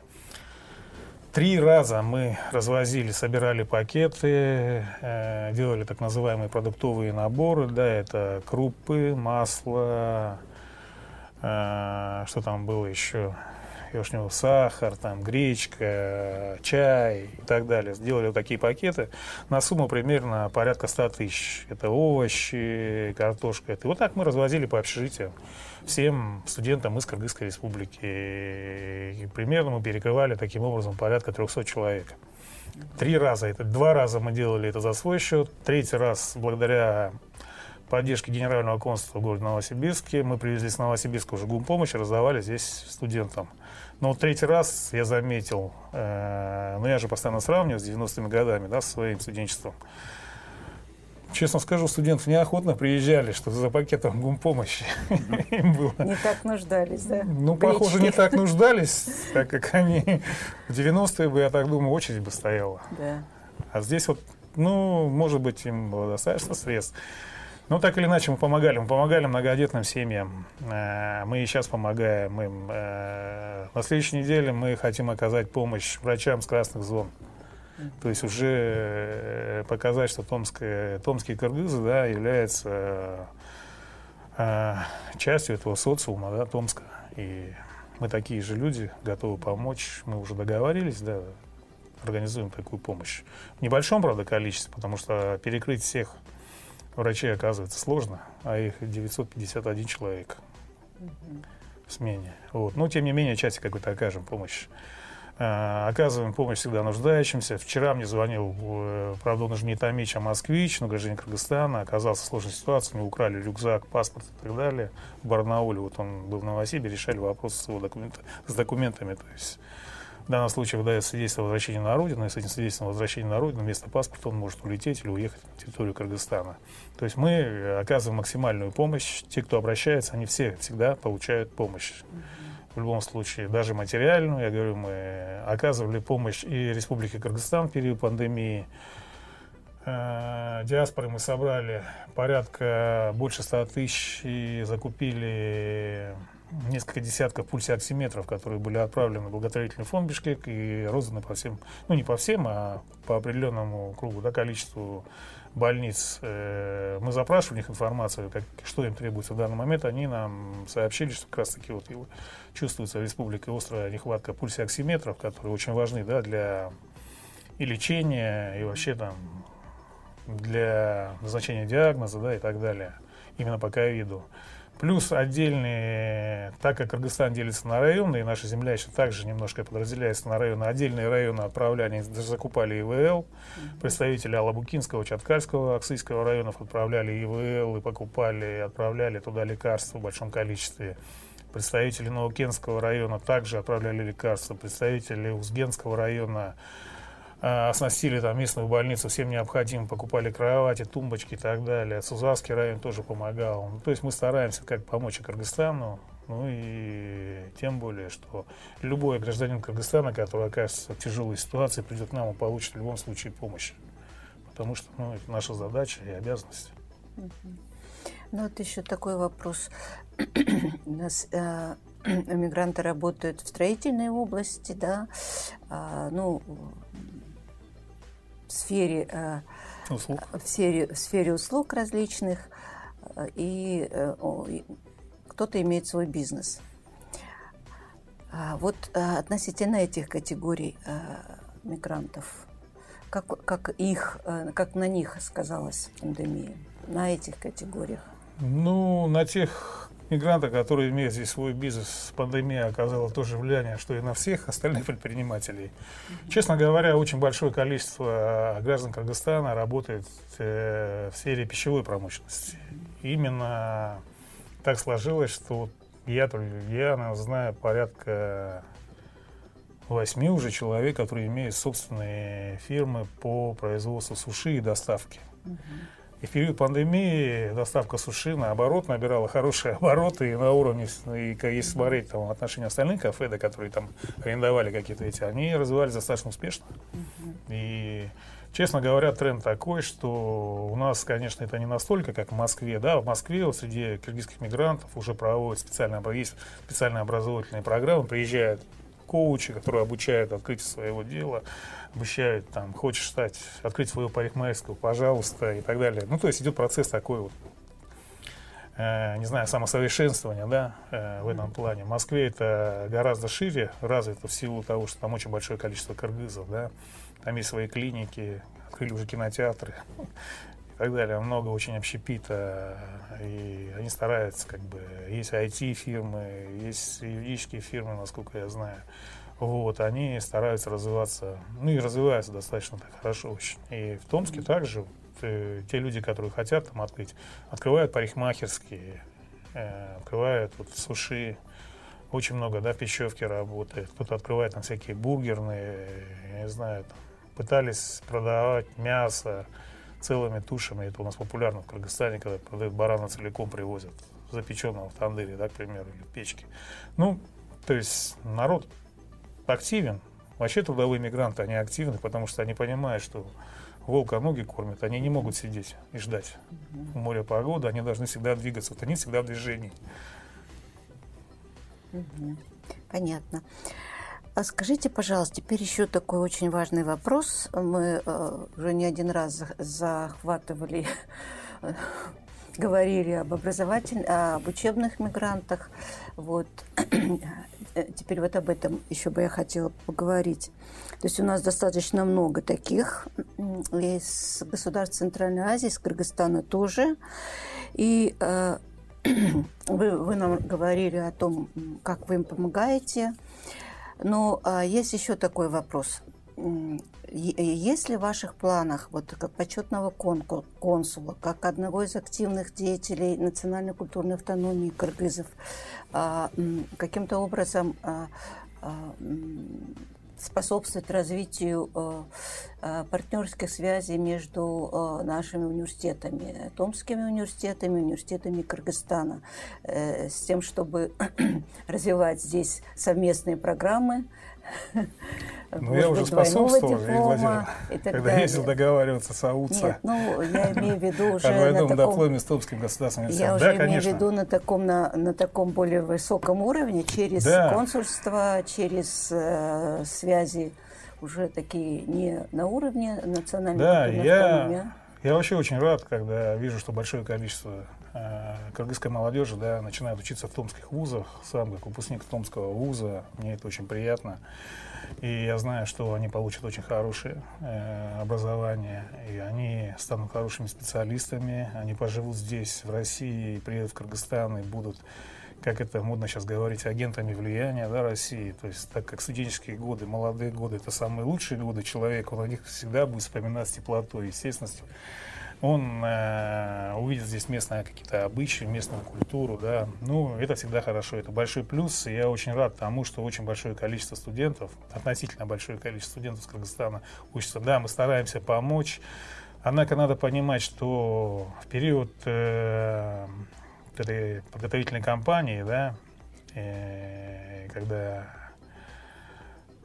[1.34, 7.66] Три раза мы развозили, собирали пакеты, э, делали так называемые продуктовые наборы.
[7.66, 10.38] Да, это крупы, масло,
[11.42, 13.34] э, что там было еще,
[13.92, 17.96] вишневый сахар, там, гречка, чай и так далее.
[17.96, 19.08] Сделали вот такие пакеты
[19.48, 21.66] на сумму примерно порядка 100 тысяч.
[21.68, 23.72] Это овощи, картошка.
[23.72, 23.88] Это.
[23.88, 25.32] Вот так мы развозили по общежитиям
[25.86, 27.98] всем студентам из Кыргызской республики.
[28.02, 32.14] И примерно мы перекрывали таким образом порядка 300 человек.
[32.98, 37.12] Три раза, это два раза мы делали это за свой счет, третий раз благодаря
[37.88, 43.48] поддержке Генерального консульства в городе Новосибирске мы привезли с Новосибирска уже гумпомощь раздавали здесь студентам.
[44.00, 48.66] Но вот третий раз я заметил, э, ну я же постоянно сравниваю с 90-ми годами,
[48.66, 49.74] да, со своим студенчеством.
[51.34, 54.84] Честно скажу, студенты неохотно приезжали, что за пакетом гумпомощи
[55.50, 55.92] им было.
[55.98, 57.24] Не так нуждались, да?
[57.24, 60.22] Ну, похоже, не так нуждались, так как они
[60.68, 62.80] в 90-е бы, я так думаю, очередь бы стояла.
[62.96, 63.24] Да.
[63.72, 64.20] А здесь вот,
[64.54, 66.94] ну, может быть, им было достаточно средств.
[67.68, 68.78] Ну, так или иначе, мы помогали.
[68.78, 70.46] Мы помогали многодетным семьям.
[70.70, 72.68] Э, мы и сейчас помогаем им.
[72.70, 77.08] Э, на следующей неделе мы хотим оказать помощь врачам с красных зон.
[78.00, 83.26] То есть уже э, показать, что томские, томские кыргызы да, являются
[84.36, 84.76] э,
[85.18, 86.84] частью этого социума да, Томска.
[87.16, 87.52] И
[87.98, 90.02] мы такие же люди, готовы помочь.
[90.06, 91.20] Мы уже договорились, да,
[92.04, 93.22] организуем такую помощь.
[93.58, 96.14] В небольшом, правда, количестве, потому что перекрыть всех
[96.96, 100.36] врачей оказывается сложно, а их 951 человек
[101.86, 102.34] в смене.
[102.52, 102.76] Вот.
[102.76, 104.66] Но, тем не менее, части какой-то окажем помощь.
[105.36, 107.58] Э, оказываем помощь всегда нуждающимся.
[107.58, 111.80] Вчера мне звонил, э, правда, он уже не Томич, а москвич, но гражданин Кыргызстана.
[111.80, 114.90] Оказался в сложной ситуации, мне украли рюкзак, паспорт и так далее.
[115.22, 119.14] В Барнауле, вот он был в Новосибе, решали вопрос с его документ, с документами.
[119.14, 119.58] То есть
[120.28, 123.28] в данном случае выдается свидетельство о возвращении на родину, и с этим свидетельством о возвращении
[123.28, 126.56] на родину вместо паспорта он может улететь или уехать на территорию Кыргызстана.
[126.96, 129.24] То есть мы оказываем максимальную помощь.
[129.28, 131.92] Те, кто обращается, они все всегда получают помощь
[132.74, 134.44] в любом случае, даже материальную.
[134.44, 138.66] Я говорю, мы оказывали помощь и Республике Кыргызстан в период пандемии.
[139.84, 141.82] э, диаспоры мы собрали
[142.14, 146.14] порядка больше 100 тысяч и закупили
[146.68, 151.58] несколько десятков пульсиоксиметров, которые были отправлены в благотворительный фонд Бишкек и розданы по всем,
[151.88, 155.04] ну не по всем, а по определенному кругу, да, количеству
[155.54, 156.18] больниц.
[156.22, 159.84] Э, мы запрашивали у них информацию, как, что им требуется в данный момент.
[159.84, 161.88] Они нам сообщили, что как раз таки вот
[162.54, 166.70] чувствуется в республике острая нехватка пульсиоксиметров, которые очень важны да, для
[167.58, 169.14] и лечения, и вообще там
[170.26, 172.94] для назначения диагноза да, и так далее,
[173.38, 174.24] именно по ковиду.
[174.80, 180.28] Плюс отдельные, так как Кыргызстан делится на районы, и наша земля еще также немножко подразделяется
[180.28, 183.24] на районы, отдельные районы отправляли, закупали ИВЛ,
[183.80, 190.96] представители Алабукинского, Чаткальского, Аксийского районов отправляли ИВЛ и покупали, отправляли туда лекарства в большом количестве.
[191.54, 196.56] Представители Новокенского района также отправляли лекарства, представители Узгенского района
[197.40, 202.02] а, оснастили там местную больницу всем необходимым, покупали кровати, тумбочки и так далее.
[202.02, 203.68] Сузавский район тоже помогал.
[203.68, 208.46] Ну, то есть мы стараемся как помочь Кыргызстану, ну и тем более, что
[208.82, 212.96] любой гражданин Кыргызстана, который окажется в тяжелой ситуации, придет к нам и получит в любом
[212.96, 213.74] случае помощь.
[214.50, 216.72] Потому что ну, это наша задача и обязанность.
[218.34, 219.70] Ну вот еще такой вопрос.
[220.86, 225.06] У нас э, мигранты работают в строительной области, да,
[225.70, 226.42] а, ну,
[228.48, 229.40] в сфере, э,
[229.88, 230.28] услуг.
[230.32, 232.40] в сфере, в сфере услуг различных,
[233.14, 234.16] э, и э,
[235.28, 236.60] кто-то имеет свой бизнес.
[238.32, 240.76] А вот относительно этих категорий
[241.62, 242.48] мигрантов,
[243.10, 244.18] как, как, их,
[244.54, 246.56] как на них сказалась пандемия,
[246.88, 248.00] на этих категориях?
[248.40, 254.00] Ну, на тех мигранта, который имеет здесь свой бизнес, пандемия оказала тоже влияние, что и
[254.00, 255.70] на всех остальных предпринимателей.
[256.28, 260.06] Честно говоря, очень большое количество граждан Кыргызстана работает
[260.38, 262.58] э, в сфере пищевой промышленности.
[263.02, 264.00] Именно
[264.62, 265.68] так сложилось, что
[266.06, 266.28] я,
[266.68, 268.62] я знаю порядка
[269.88, 275.20] восьми уже человек, которые имеют собственные фирмы по производству суши и доставки.
[275.44, 275.58] Mm-hmm.
[276.24, 281.60] И в период пандемии доставка суши, наоборот, набирала хорошие обороты и на уровне, и если
[281.60, 283.90] смотреть там, отношения остальных кафе, да, которые там
[284.24, 286.64] арендовали какие-то эти, они развивались достаточно успешно.
[287.50, 288.08] И,
[288.54, 292.78] честно говоря, тренд такой, что у нас, конечно, это не настолько, как в Москве.
[292.78, 298.62] Да, в Москве вот, среди киргизских мигрантов уже проводят специальные, есть специальные образовательные программы, приезжают
[299.06, 301.42] коучи, которые обучают открытию своего дела,
[301.94, 306.02] обучают, там, хочешь стать, открыть свою парикмахерскую, пожалуйста, и так далее.
[306.08, 307.32] Ну, то есть идет процесс такой вот,
[308.76, 311.84] э, не знаю, самосовершенствования, да, э, в этом плане.
[311.84, 316.50] В Москве это гораздо шире развито в силу того, что там очень большое количество кыргызов,
[316.50, 316.70] да,
[317.22, 319.74] там есть свои клиники, открыли уже кинотеатры
[320.74, 321.20] и так далее.
[321.20, 322.76] Много очень общепита,
[323.20, 328.82] и они стараются, как бы, есть IT-фирмы, есть юридические фирмы, насколько я знаю.
[329.38, 333.58] Вот, они стараются развиваться, ну и развиваются достаточно так хорошо очень.
[333.70, 334.84] И в Томске также
[335.22, 337.14] э, те люди, которые хотят там открыть,
[337.50, 339.02] открывают парикмахерские,
[339.54, 341.36] э, открывают вот суши,
[342.12, 345.88] очень много, да, пищевки работает, кто-то открывает там всякие бургерные,
[346.32, 346.98] я не знаю, там,
[347.34, 349.46] пытались продавать мясо
[350.04, 353.92] целыми тушами, это у нас популярно в Кыргызстане, когда продают барана целиком, привозят
[354.30, 356.44] запеченного в тандыре, да, к примеру, или в печке.
[356.96, 357.18] Ну,
[357.66, 358.68] то есть народ
[359.46, 360.00] активен.
[360.38, 363.26] Вообще трудовые мигранты, они активны, потому что они понимают, что
[363.86, 366.36] волка ноги кормят, они не могут сидеть и ждать.
[366.70, 369.72] В море погода, они должны всегда двигаться, вот они всегда в движении.
[372.90, 373.42] Понятно.
[374.34, 377.48] А скажите, пожалуйста, теперь еще такой очень важный вопрос.
[377.52, 380.88] Мы э, уже не один раз захватывали,
[382.58, 385.70] говорили об образовательных, об учебных мигрантах.
[386.16, 386.48] Вот.
[387.76, 390.50] Э, теперь вот об этом еще бы я хотела поговорить.
[391.00, 393.06] То есть у нас достаточно много таких
[393.70, 396.96] из государств Центральной Азии, из Кыргызстана тоже.
[397.74, 398.58] И э,
[399.68, 401.48] вы, вы нам говорили о том,
[401.84, 403.14] как вы им помогаете.
[404.02, 406.02] Но э, есть еще такой вопрос.
[407.10, 413.72] Есть ли в ваших планах, вот как почетного консула, как одного из активных деятелей национальной
[413.72, 415.28] культурной автономии кыргызов,
[415.92, 416.30] а,
[416.76, 417.76] каким-то образом
[420.24, 421.70] а, а, способствовать развитию
[422.90, 429.20] партнерских связей между нашими университетами, томскими университетами, университетами Кыргызстана,
[429.64, 430.92] э, с тем, чтобы
[431.68, 434.04] развивать здесь совместные программы,
[435.60, 438.22] Ну, я уже способствовал, диплома, и когда далее.
[438.22, 439.66] ездил договариваться с АУЦА.
[439.66, 441.90] Нет, ну, я имею в виду уже на таком...
[441.90, 445.82] дипломе с Томским государственным Я уже имею в виду на таком, на, на таком более
[445.82, 447.52] высоком уровне, через да.
[447.52, 450.52] консульство, через э, связи
[451.00, 456.72] уже такие не на уровне национального, да, я, я вообще очень рад, когда вижу, что
[456.72, 461.06] большое количество э, кыргызской молодежи да, начинает учиться в томских вузах.
[461.24, 464.18] Сам как выпускник томского вуза, мне это очень приятно.
[465.00, 471.50] И я знаю, что они получат очень хорошее э, образование, и они станут хорошими специалистами,
[471.54, 474.76] они поживут здесь, в России, приедут в Кыргызстан и будут,
[475.42, 478.34] как это модно сейчас говорить, агентами влияния да, России.
[478.40, 482.28] То есть, так как студенческие годы, молодые годы, это самые лучшие годы человека, он о
[482.28, 484.66] них всегда будет вспоминать с теплотой, естественностью
[485.40, 489.68] он э, увидит здесь местные какие-то обычаи, местную культуру, да.
[489.80, 491.86] Ну, это всегда хорошо, это большой плюс.
[491.86, 496.26] И я очень рад тому, что очень большое количество студентов, относительно большое количество студентов из
[496.28, 497.40] Кыргызстана учатся.
[497.40, 498.80] Да, мы стараемся помочь.
[499.42, 503.06] Однако надо понимать, что в период э,
[503.76, 505.74] этой подготовительной кампании, да,
[506.34, 508.06] э, когда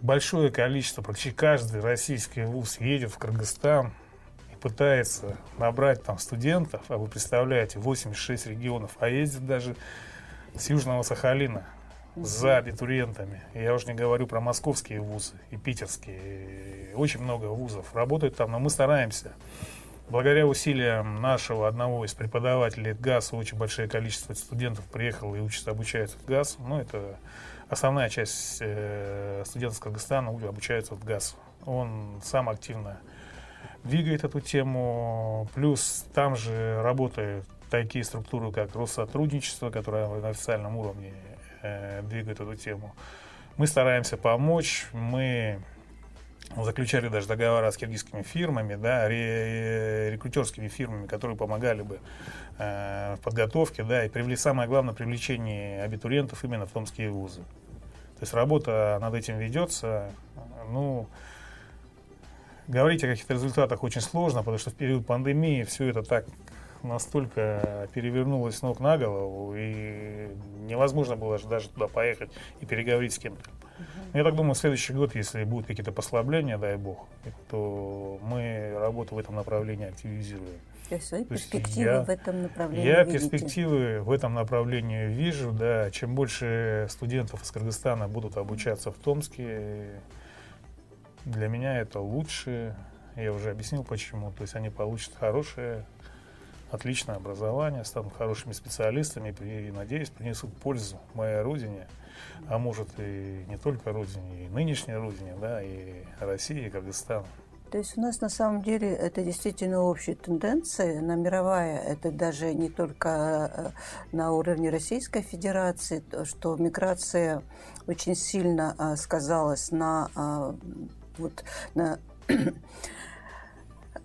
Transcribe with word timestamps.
большое 0.02 0.52
количество, 0.52 1.02
практически 1.02 1.36
каждый 1.36 1.82
российский 1.82 2.44
вуз 2.44 2.80
едет 2.80 3.12
в 3.12 3.18
Кыргызстан, 3.18 3.94
пытается 4.60 5.38
набрать 5.58 6.04
там 6.04 6.18
студентов, 6.18 6.82
а 6.90 6.98
вы 6.98 7.08
представляете, 7.08 7.80
86 7.80 8.48
регионов, 8.48 8.92
а 9.00 9.10
ездит 9.10 9.46
даже 9.46 9.76
с 10.56 10.70
Южного 10.70 11.02
Сахалина 11.04 11.66
за 12.16 12.58
абитуриентами. 12.58 13.42
Я 13.54 13.74
уже 13.74 13.88
не 13.88 13.94
говорю 13.94 14.28
про 14.28 14.42
московские 14.42 15.02
вузы 15.02 15.36
и 15.52 15.58
питерские. 15.58 16.94
Очень 16.96 17.22
много 17.22 17.46
вузов 17.46 17.96
работает 17.96 18.36
там, 18.36 18.52
но 18.52 18.60
мы 18.60 18.70
стараемся. 18.70 19.32
Благодаря 20.10 20.48
усилиям 20.48 21.22
нашего 21.22 21.68
одного 21.68 22.04
из 22.04 22.16
преподавателей 22.16 22.94
ГАЗ 22.94 23.34
очень 23.34 23.58
большое 23.58 23.88
количество 23.88 24.34
студентов 24.34 24.86
приехало 24.86 25.36
и 25.36 25.40
учатся, 25.40 25.70
обучаются 25.70 26.18
в 26.18 26.26
ГАЗ. 26.26 26.58
Ну, 26.60 26.80
это 26.80 27.20
основная 27.70 28.10
часть 28.10 28.58
э, 28.60 29.44
студентов 29.46 29.78
с 29.78 29.80
Кыргызстана 29.80 30.30
обучаются 30.30 30.96
в 30.96 31.04
ГАЗ. 31.04 31.36
Он 31.66 32.22
сам 32.24 32.50
активно 32.50 33.00
двигает 33.84 34.24
эту 34.24 34.40
тему. 34.40 35.48
Плюс 35.54 36.06
там 36.14 36.36
же 36.36 36.82
работают 36.82 37.46
такие 37.70 38.04
структуры, 38.04 38.52
как 38.52 38.76
Россотрудничество, 38.76 39.70
которое 39.70 40.08
на 40.08 40.30
официальном 40.30 40.78
уровне 40.78 41.14
э, 41.62 42.02
двигает 42.04 42.40
эту 42.40 42.56
тему. 42.56 42.94
Мы 43.58 43.68
стараемся 43.68 44.18
помочь. 44.18 44.88
Мы 44.94 45.60
заключали 46.56 47.10
даже 47.10 47.28
договора 47.28 47.70
с 47.70 47.78
киргизскими 47.78 48.24
фирмами, 48.24 48.76
да, 48.76 49.08
ре, 49.08 50.12
рекрутерскими 50.12 50.68
фирмами, 50.68 51.06
которые 51.08 51.38
помогали 51.38 51.84
бы 51.84 52.00
э, 52.58 53.16
в 53.18 53.22
подготовке, 53.22 53.84
да, 53.84 54.06
и 54.06 54.10
привли, 54.10 54.36
самое 54.36 54.68
главное, 54.68 54.94
привлечение 54.94 55.84
абитуриентов 55.84 56.44
именно 56.44 56.66
в 56.66 56.72
томские 56.72 57.12
вузы. 57.12 57.42
То 57.42 58.24
есть 58.24 58.34
работа 58.34 58.98
над 59.00 59.14
этим 59.14 59.38
ведется. 59.38 60.12
Ну, 60.70 61.08
говорить 62.70 63.04
о 63.04 63.08
каких-то 63.08 63.34
результатах 63.34 63.84
очень 63.84 64.02
сложно, 64.02 64.40
потому 64.40 64.58
что 64.58 64.70
в 64.70 64.76
период 64.76 65.06
пандемии 65.06 65.64
все 65.64 65.90
это 65.90 66.04
так 66.04 66.26
настолько 66.84 67.90
перевернулось 67.94 68.58
с 68.58 68.62
ног 68.62 68.80
на 68.80 68.98
голову, 68.98 69.54
и 69.58 70.30
невозможно 70.62 71.18
было 71.18 71.38
даже 71.40 71.68
туда 71.70 71.88
поехать 71.88 72.32
и 72.62 72.66
переговорить 72.66 73.14
с 73.14 73.20
кем-то. 73.20 73.50
Я 74.14 74.24
так 74.24 74.36
думаю, 74.36 74.54
в 74.54 74.58
следующий 74.58 74.94
год, 74.94 75.16
если 75.16 75.44
будут 75.44 75.68
какие-то 75.68 75.92
послабления, 75.92 76.58
дай 76.58 76.78
бог, 76.78 77.08
то 77.50 78.20
мы 78.22 78.74
работу 78.78 79.16
в 79.16 79.20
этом 79.20 79.36
направлении 79.36 79.88
активизируем. 79.88 80.60
То 80.90 80.96
есть 80.96 81.08
свои 81.08 81.24
перспективы 81.24 81.90
я, 81.90 82.02
в 82.02 82.10
этом 82.10 82.42
направлении 82.44 82.88
Я 82.88 83.04
видите? 83.04 83.30
перспективы 83.30 84.02
в 84.02 84.12
этом 84.12 84.34
направлении 84.34 85.06
вижу, 85.08 85.52
да. 85.52 85.92
Чем 85.92 86.16
больше 86.16 86.88
студентов 86.90 87.44
из 87.44 87.52
Кыргызстана 87.52 88.08
будут 88.08 88.38
обучаться 88.38 88.92
в 88.92 88.96
Томске, 88.96 90.02
для 91.30 91.48
меня 91.48 91.80
это 91.80 92.00
лучше. 92.00 92.76
Я 93.16 93.34
уже 93.34 93.52
объяснил 93.52 93.84
почему. 93.84 94.32
То 94.32 94.44
есть 94.44 94.56
они 94.56 94.70
получат 94.70 95.14
хорошее, 95.20 95.86
отличное 96.72 97.16
образование, 97.16 97.84
станут 97.84 98.14
хорошими 98.14 98.54
специалистами 98.54 99.36
и, 99.42 99.72
надеюсь, 99.72 100.10
принесут 100.10 100.56
пользу 100.58 101.00
моей 101.14 101.42
родине, 101.42 101.88
а 102.48 102.58
может 102.58 102.88
и 102.98 103.46
не 103.48 103.58
только 103.58 103.92
родине, 103.92 104.46
и 104.46 104.50
нынешней 104.50 104.96
родине, 104.96 105.36
да, 105.40 105.62
и 105.62 106.04
России, 106.20 106.68
и 106.68 106.70
Кыргызстану. 106.70 107.26
То 107.72 107.78
есть 107.78 107.98
у 107.98 108.02
нас 108.02 108.20
на 108.20 108.30
самом 108.30 108.64
деле 108.64 108.92
это 108.92 109.22
действительно 109.22 109.82
общая 109.82 110.16
тенденция, 110.16 111.00
она 111.00 111.16
мировая, 111.16 111.78
это 111.78 112.12
даже 112.12 112.52
не 112.56 112.70
только 112.70 113.74
э, 114.12 114.16
на 114.16 114.32
уровне 114.32 114.72
Российской 114.72 115.22
Федерации, 115.22 116.04
что 116.24 116.56
миграция 116.56 117.44
очень 117.86 118.16
сильно 118.16 118.76
э, 118.80 118.96
сказалась 118.96 119.70
на 119.70 120.10
э, 120.16 120.54
вот 121.20 121.44
на 121.76 122.00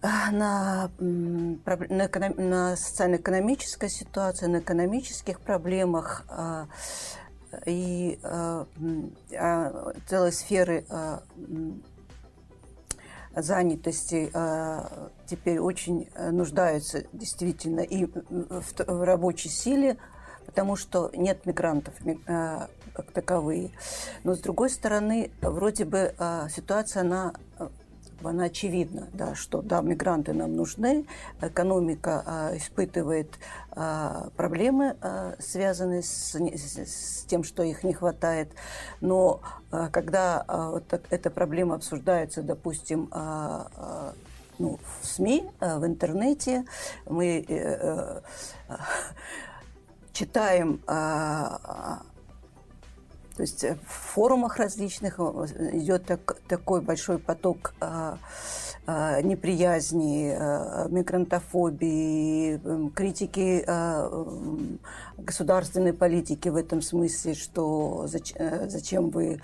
на, 0.04 0.90
на, 0.98 2.28
на 2.36 2.76
социально-экономической 2.76 3.88
ситуации, 3.88 4.46
на 4.46 4.58
экономических 4.58 5.40
проблемах 5.40 6.24
а, 6.28 6.66
и 7.64 8.18
а, 8.22 8.66
а, 9.36 9.92
целой 10.06 10.32
сферы 10.32 10.84
занятости 13.36 14.30
теперь 15.26 15.58
очень 15.58 16.08
нуждаются 16.30 17.04
действительно 17.12 17.80
и 17.80 18.06
в, 18.06 19.04
рабочей 19.04 19.48
силе, 19.48 19.96
потому 20.46 20.76
что 20.76 21.10
нет 21.14 21.44
мигрантов 21.44 21.94
как 22.94 23.10
таковые. 23.10 23.70
Но 24.22 24.34
с 24.34 24.38
другой 24.38 24.70
стороны, 24.70 25.30
вроде 25.42 25.84
бы 25.84 26.14
а, 26.18 26.48
ситуация, 26.48 27.02
она 27.02 27.34
она 28.22 28.44
очевидна, 28.44 29.08
да, 29.12 29.34
что 29.34 29.62
да, 29.62 29.80
мигранты 29.80 30.32
нам 30.32 30.56
нужны, 30.56 31.06
экономика 31.40 32.22
а, 32.24 32.56
испытывает 32.56 33.28
а, 33.70 34.28
проблемы, 34.36 34.96
а, 35.00 35.34
связанные 35.38 36.02
с, 36.02 36.34
с, 36.34 37.24
тем, 37.26 37.44
что 37.44 37.62
их 37.62 37.84
не 37.84 37.92
хватает, 37.92 38.48
но 39.00 39.40
а, 39.70 39.88
когда 39.88 40.44
а, 40.46 40.70
вот 40.70 40.84
эта 41.10 41.30
проблема 41.30 41.74
обсуждается, 41.74 42.42
допустим, 42.42 43.08
а, 43.10 43.68
а, 43.76 44.12
ну, 44.58 44.78
в 45.00 45.06
СМИ, 45.06 45.50
а, 45.60 45.78
в 45.78 45.86
интернете, 45.86 46.64
мы 47.06 47.44
а, 47.48 48.22
а, 48.68 48.78
читаем 50.12 50.80
а, 50.86 52.02
то 53.36 53.42
есть 53.42 53.64
э, 53.64 53.76
в 53.86 53.92
форумах 53.92 54.58
различных 54.58 55.18
э, 55.18 55.22
идет 55.72 56.06
так, 56.06 56.40
такой 56.46 56.80
большой 56.80 57.18
поток 57.18 57.74
а, 57.80 58.18
неприязни, 59.22 60.36
а, 60.38 60.88
мигрантофобии, 60.88 62.60
критики 62.94 63.64
государственной 65.16 65.92
политики 65.94 66.48
в 66.48 66.56
этом 66.56 66.82
смысле, 66.82 67.34
что 67.34 68.06
зачем, 68.06 68.68
зачем 68.68 69.10
вы 69.10 69.40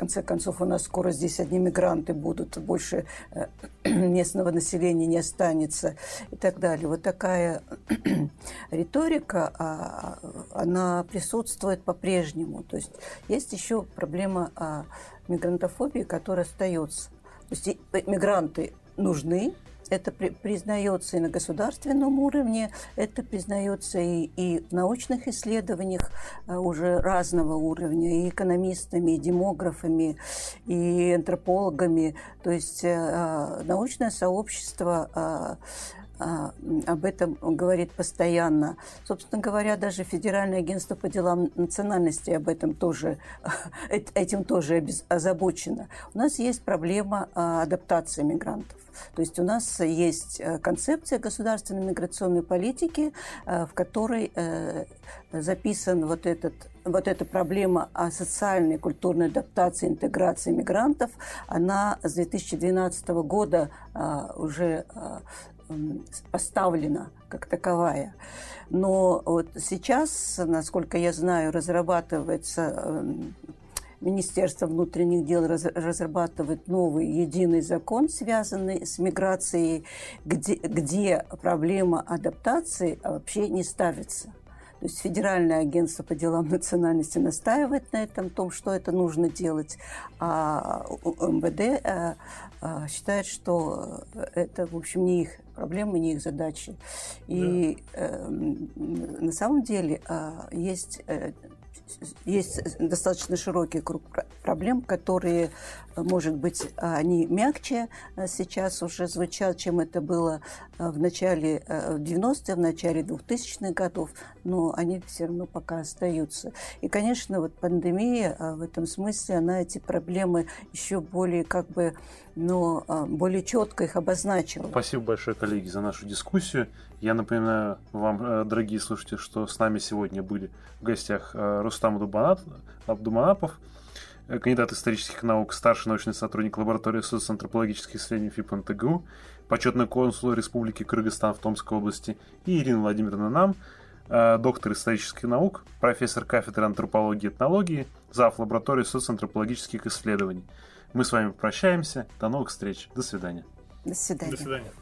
конце 0.00 0.22
концов, 0.22 0.62
у 0.62 0.64
нас 0.64 0.84
скоро 0.84 1.10
здесь 1.10 1.40
одни 1.40 1.58
мигранты 1.58 2.14
будут, 2.14 2.56
больше 2.56 3.04
э, 3.32 3.48
местного 3.84 4.50
населения 4.50 5.04
не 5.04 5.18
останется 5.18 5.94
и 6.30 6.36
так 6.36 6.58
далее. 6.58 6.88
Вот 6.88 7.02
такая 7.02 7.62
риторика, 8.70 9.52
а, 9.58 10.18
она 10.54 11.04
присутствует 11.04 11.82
по-прежнему. 11.82 12.62
То 12.62 12.76
есть 12.76 12.92
есть 13.28 13.52
еще 13.52 13.82
проблема 13.82 14.52
а, 14.56 14.86
мигрантофобии, 15.28 16.04
которая 16.04 16.46
остается. 16.46 17.10
То 17.50 17.56
есть 17.56 17.66
мигранты 18.06 18.72
нужны, 18.96 19.52
это 19.90 20.12
при, 20.12 20.30
признается 20.30 21.16
и 21.16 21.20
на 21.20 21.28
государственном 21.28 22.18
уровне, 22.20 22.70
это 22.96 23.22
признается 23.22 23.98
и, 23.98 24.30
и 24.36 24.64
в 24.70 24.72
научных 24.72 25.28
исследованиях 25.28 26.10
э, 26.46 26.56
уже 26.56 27.00
разного 27.00 27.54
уровня, 27.54 28.24
и 28.24 28.28
экономистами, 28.28 29.12
и 29.12 29.18
демографами, 29.18 30.16
и 30.66 31.12
антропологами. 31.12 32.14
То 32.42 32.50
есть 32.50 32.84
э, 32.84 33.62
научное 33.64 34.10
сообщество 34.10 35.10
а, 35.14 35.58
об 36.20 37.04
этом 37.04 37.36
говорит 37.40 37.92
постоянно. 37.92 38.76
Собственно 39.04 39.40
говоря, 39.40 39.76
даже 39.76 40.04
Федеральное 40.04 40.58
агентство 40.58 40.94
по 40.94 41.08
делам 41.08 41.50
национальности 41.54 42.30
об 42.30 42.48
этом 42.48 42.74
тоже, 42.74 43.18
этим 44.14 44.44
тоже 44.44 44.84
озабочено. 45.08 45.88
У 46.14 46.18
нас 46.18 46.38
есть 46.38 46.62
проблема 46.62 47.28
а, 47.34 47.62
адаптации 47.62 48.22
мигрантов. 48.22 48.76
То 49.14 49.22
есть 49.22 49.38
у 49.38 49.42
нас 49.42 49.80
есть 49.80 50.40
э, 50.40 50.58
концепция 50.58 51.18
государственной 51.18 51.84
миграционной 51.84 52.42
политики, 52.42 53.12
э, 53.46 53.66
в 53.66 53.74
которой 53.74 54.32
э, 54.34 54.84
записан 55.32 56.06
вот, 56.06 56.26
этот, 56.26 56.54
вот 56.84 57.08
эта 57.08 57.24
проблема 57.24 57.88
о 57.92 58.10
социальной 58.10 58.76
и 58.76 58.78
культурной 58.78 59.26
адаптации, 59.26 59.88
интеграции 59.88 60.50
мигрантов. 60.50 61.10
Она 61.46 61.98
с 62.02 62.14
2012 62.14 63.08
года 63.08 63.70
уже 64.36 64.84
поставлена 66.30 67.10
как 67.28 67.46
таковая. 67.46 68.14
Но 68.70 69.22
вот 69.24 69.48
сейчас, 69.56 70.40
насколько 70.44 70.96
я 70.96 71.12
знаю, 71.12 71.52
разрабатывается 71.52 72.62
эм, 72.62 73.34
Министерство 74.00 74.66
внутренних 74.66 75.26
дел 75.26 75.46
разрабатывает 75.46 76.68
новый 76.68 77.06
единый 77.06 77.60
закон, 77.60 78.08
связанный 78.08 78.86
с 78.86 78.98
миграцией, 78.98 79.84
где, 80.24 80.54
где 80.54 81.26
проблема 81.42 82.00
адаптации 82.00 82.98
вообще 83.04 83.48
не 83.48 83.62
ставится. 83.62 84.32
То 84.80 84.86
есть 84.86 85.00
Федеральное 85.00 85.60
агентство 85.60 86.02
по 86.02 86.14
делам 86.14 86.48
национальности 86.48 87.18
настаивает 87.18 87.92
на 87.92 88.02
этом, 88.02 88.30
том, 88.30 88.50
что 88.50 88.72
это 88.72 88.92
нужно 88.92 89.28
делать, 89.28 89.76
а 90.18 90.86
МВД 91.04 91.60
э, 91.60 92.14
э, 92.62 92.86
считает, 92.88 93.26
что 93.26 94.04
это, 94.34 94.66
в 94.66 94.74
общем, 94.74 95.04
не 95.04 95.22
их 95.22 95.32
проблемы, 95.60 95.98
не 95.98 96.14
их 96.14 96.22
задачи. 96.22 96.74
И 97.28 97.76
да. 97.92 98.00
э, 98.00 98.28
на 98.28 99.32
самом 99.32 99.62
деле 99.62 100.00
э, 100.08 100.30
есть 100.52 101.02
э, 101.06 101.32
есть 102.24 102.78
достаточно 102.78 103.36
широкий 103.36 103.80
круг 103.80 104.02
проблем, 104.42 104.82
которые, 104.82 105.50
может 105.96 106.36
быть, 106.36 106.68
они 106.76 107.26
мягче 107.26 107.88
э, 108.16 108.26
сейчас 108.26 108.82
уже 108.82 109.06
звучат, 109.06 109.56
чем 109.56 109.80
это 109.80 110.00
было 110.00 110.40
э, 110.78 110.88
в 110.88 110.98
начале 110.98 111.62
90-х, 111.68 112.52
э, 112.52 112.56
в 112.56 112.58
начале 112.58 113.02
2000-х 113.02 113.72
годов, 113.72 114.10
но 114.44 114.72
они 114.76 115.02
все 115.06 115.26
равно 115.26 115.46
пока 115.46 115.80
остаются. 115.80 116.52
И, 116.80 116.88
конечно, 116.88 117.40
вот 117.40 117.54
пандемия 117.54 118.36
в 118.38 118.62
этом 118.62 118.86
смысле, 118.86 119.36
она 119.36 119.62
эти 119.62 119.78
проблемы 119.78 120.46
еще 120.72 121.00
более 121.00 121.44
как 121.44 121.68
бы 121.68 121.94
но 122.40 122.84
более 123.08 123.42
четко 123.42 123.84
их 123.84 123.96
обозначила. 123.96 124.66
Спасибо 124.68 125.02
большое, 125.02 125.36
коллеги, 125.36 125.68
за 125.68 125.80
нашу 125.80 126.06
дискуссию. 126.06 126.66
Я 127.00 127.14
напоминаю 127.14 127.78
вам, 127.92 128.22
э, 128.22 128.44
дорогие 128.44 128.78
слушатели, 128.78 129.16
что 129.16 129.46
с 129.46 129.58
нами 129.58 129.78
сегодня 129.78 130.22
были 130.22 130.50
в 130.80 130.84
гостях 130.84 131.30
э, 131.34 131.62
Рустам 131.62 131.96
Абдуманапов, 132.86 133.58
э, 134.28 134.38
кандидат 134.38 134.72
исторических 134.72 135.22
наук, 135.22 135.54
старший 135.54 135.88
научный 135.88 136.12
сотрудник 136.12 136.58
лаборатории 136.58 137.00
социоантропологических 137.00 137.96
исследований 137.96 138.30
ФИПНТГУ, 138.30 139.02
почетный 139.48 139.86
консул 139.86 140.34
Республики 140.34 140.82
Кыргызстан 140.82 141.32
в 141.32 141.38
Томской 141.38 141.78
области, 141.78 142.18
и 142.44 142.58
Ирина 142.58 142.80
Владимировна 142.80 143.30
Нам, 143.30 143.54
доктор 144.42 144.72
исторических 144.72 145.22
наук, 145.22 145.64
профессор 145.80 146.24
кафедры 146.24 146.66
антропологии 146.66 147.26
и 147.26 147.28
этнологии, 147.28 147.86
зав. 148.12 148.38
лаборатории 148.40 148.82
социоантропологических 148.82 149.86
исследований. 149.86 150.44
Мы 150.92 151.04
с 151.04 151.12
вами 151.12 151.30
прощаемся. 151.30 152.06
До 152.18 152.28
новых 152.28 152.48
встреч. 152.48 152.88
До 152.94 153.02
свидания. 153.02 153.44
До 153.84 153.94
свидания. 153.94 154.32
До 154.32 154.36
свидания. 154.36 154.72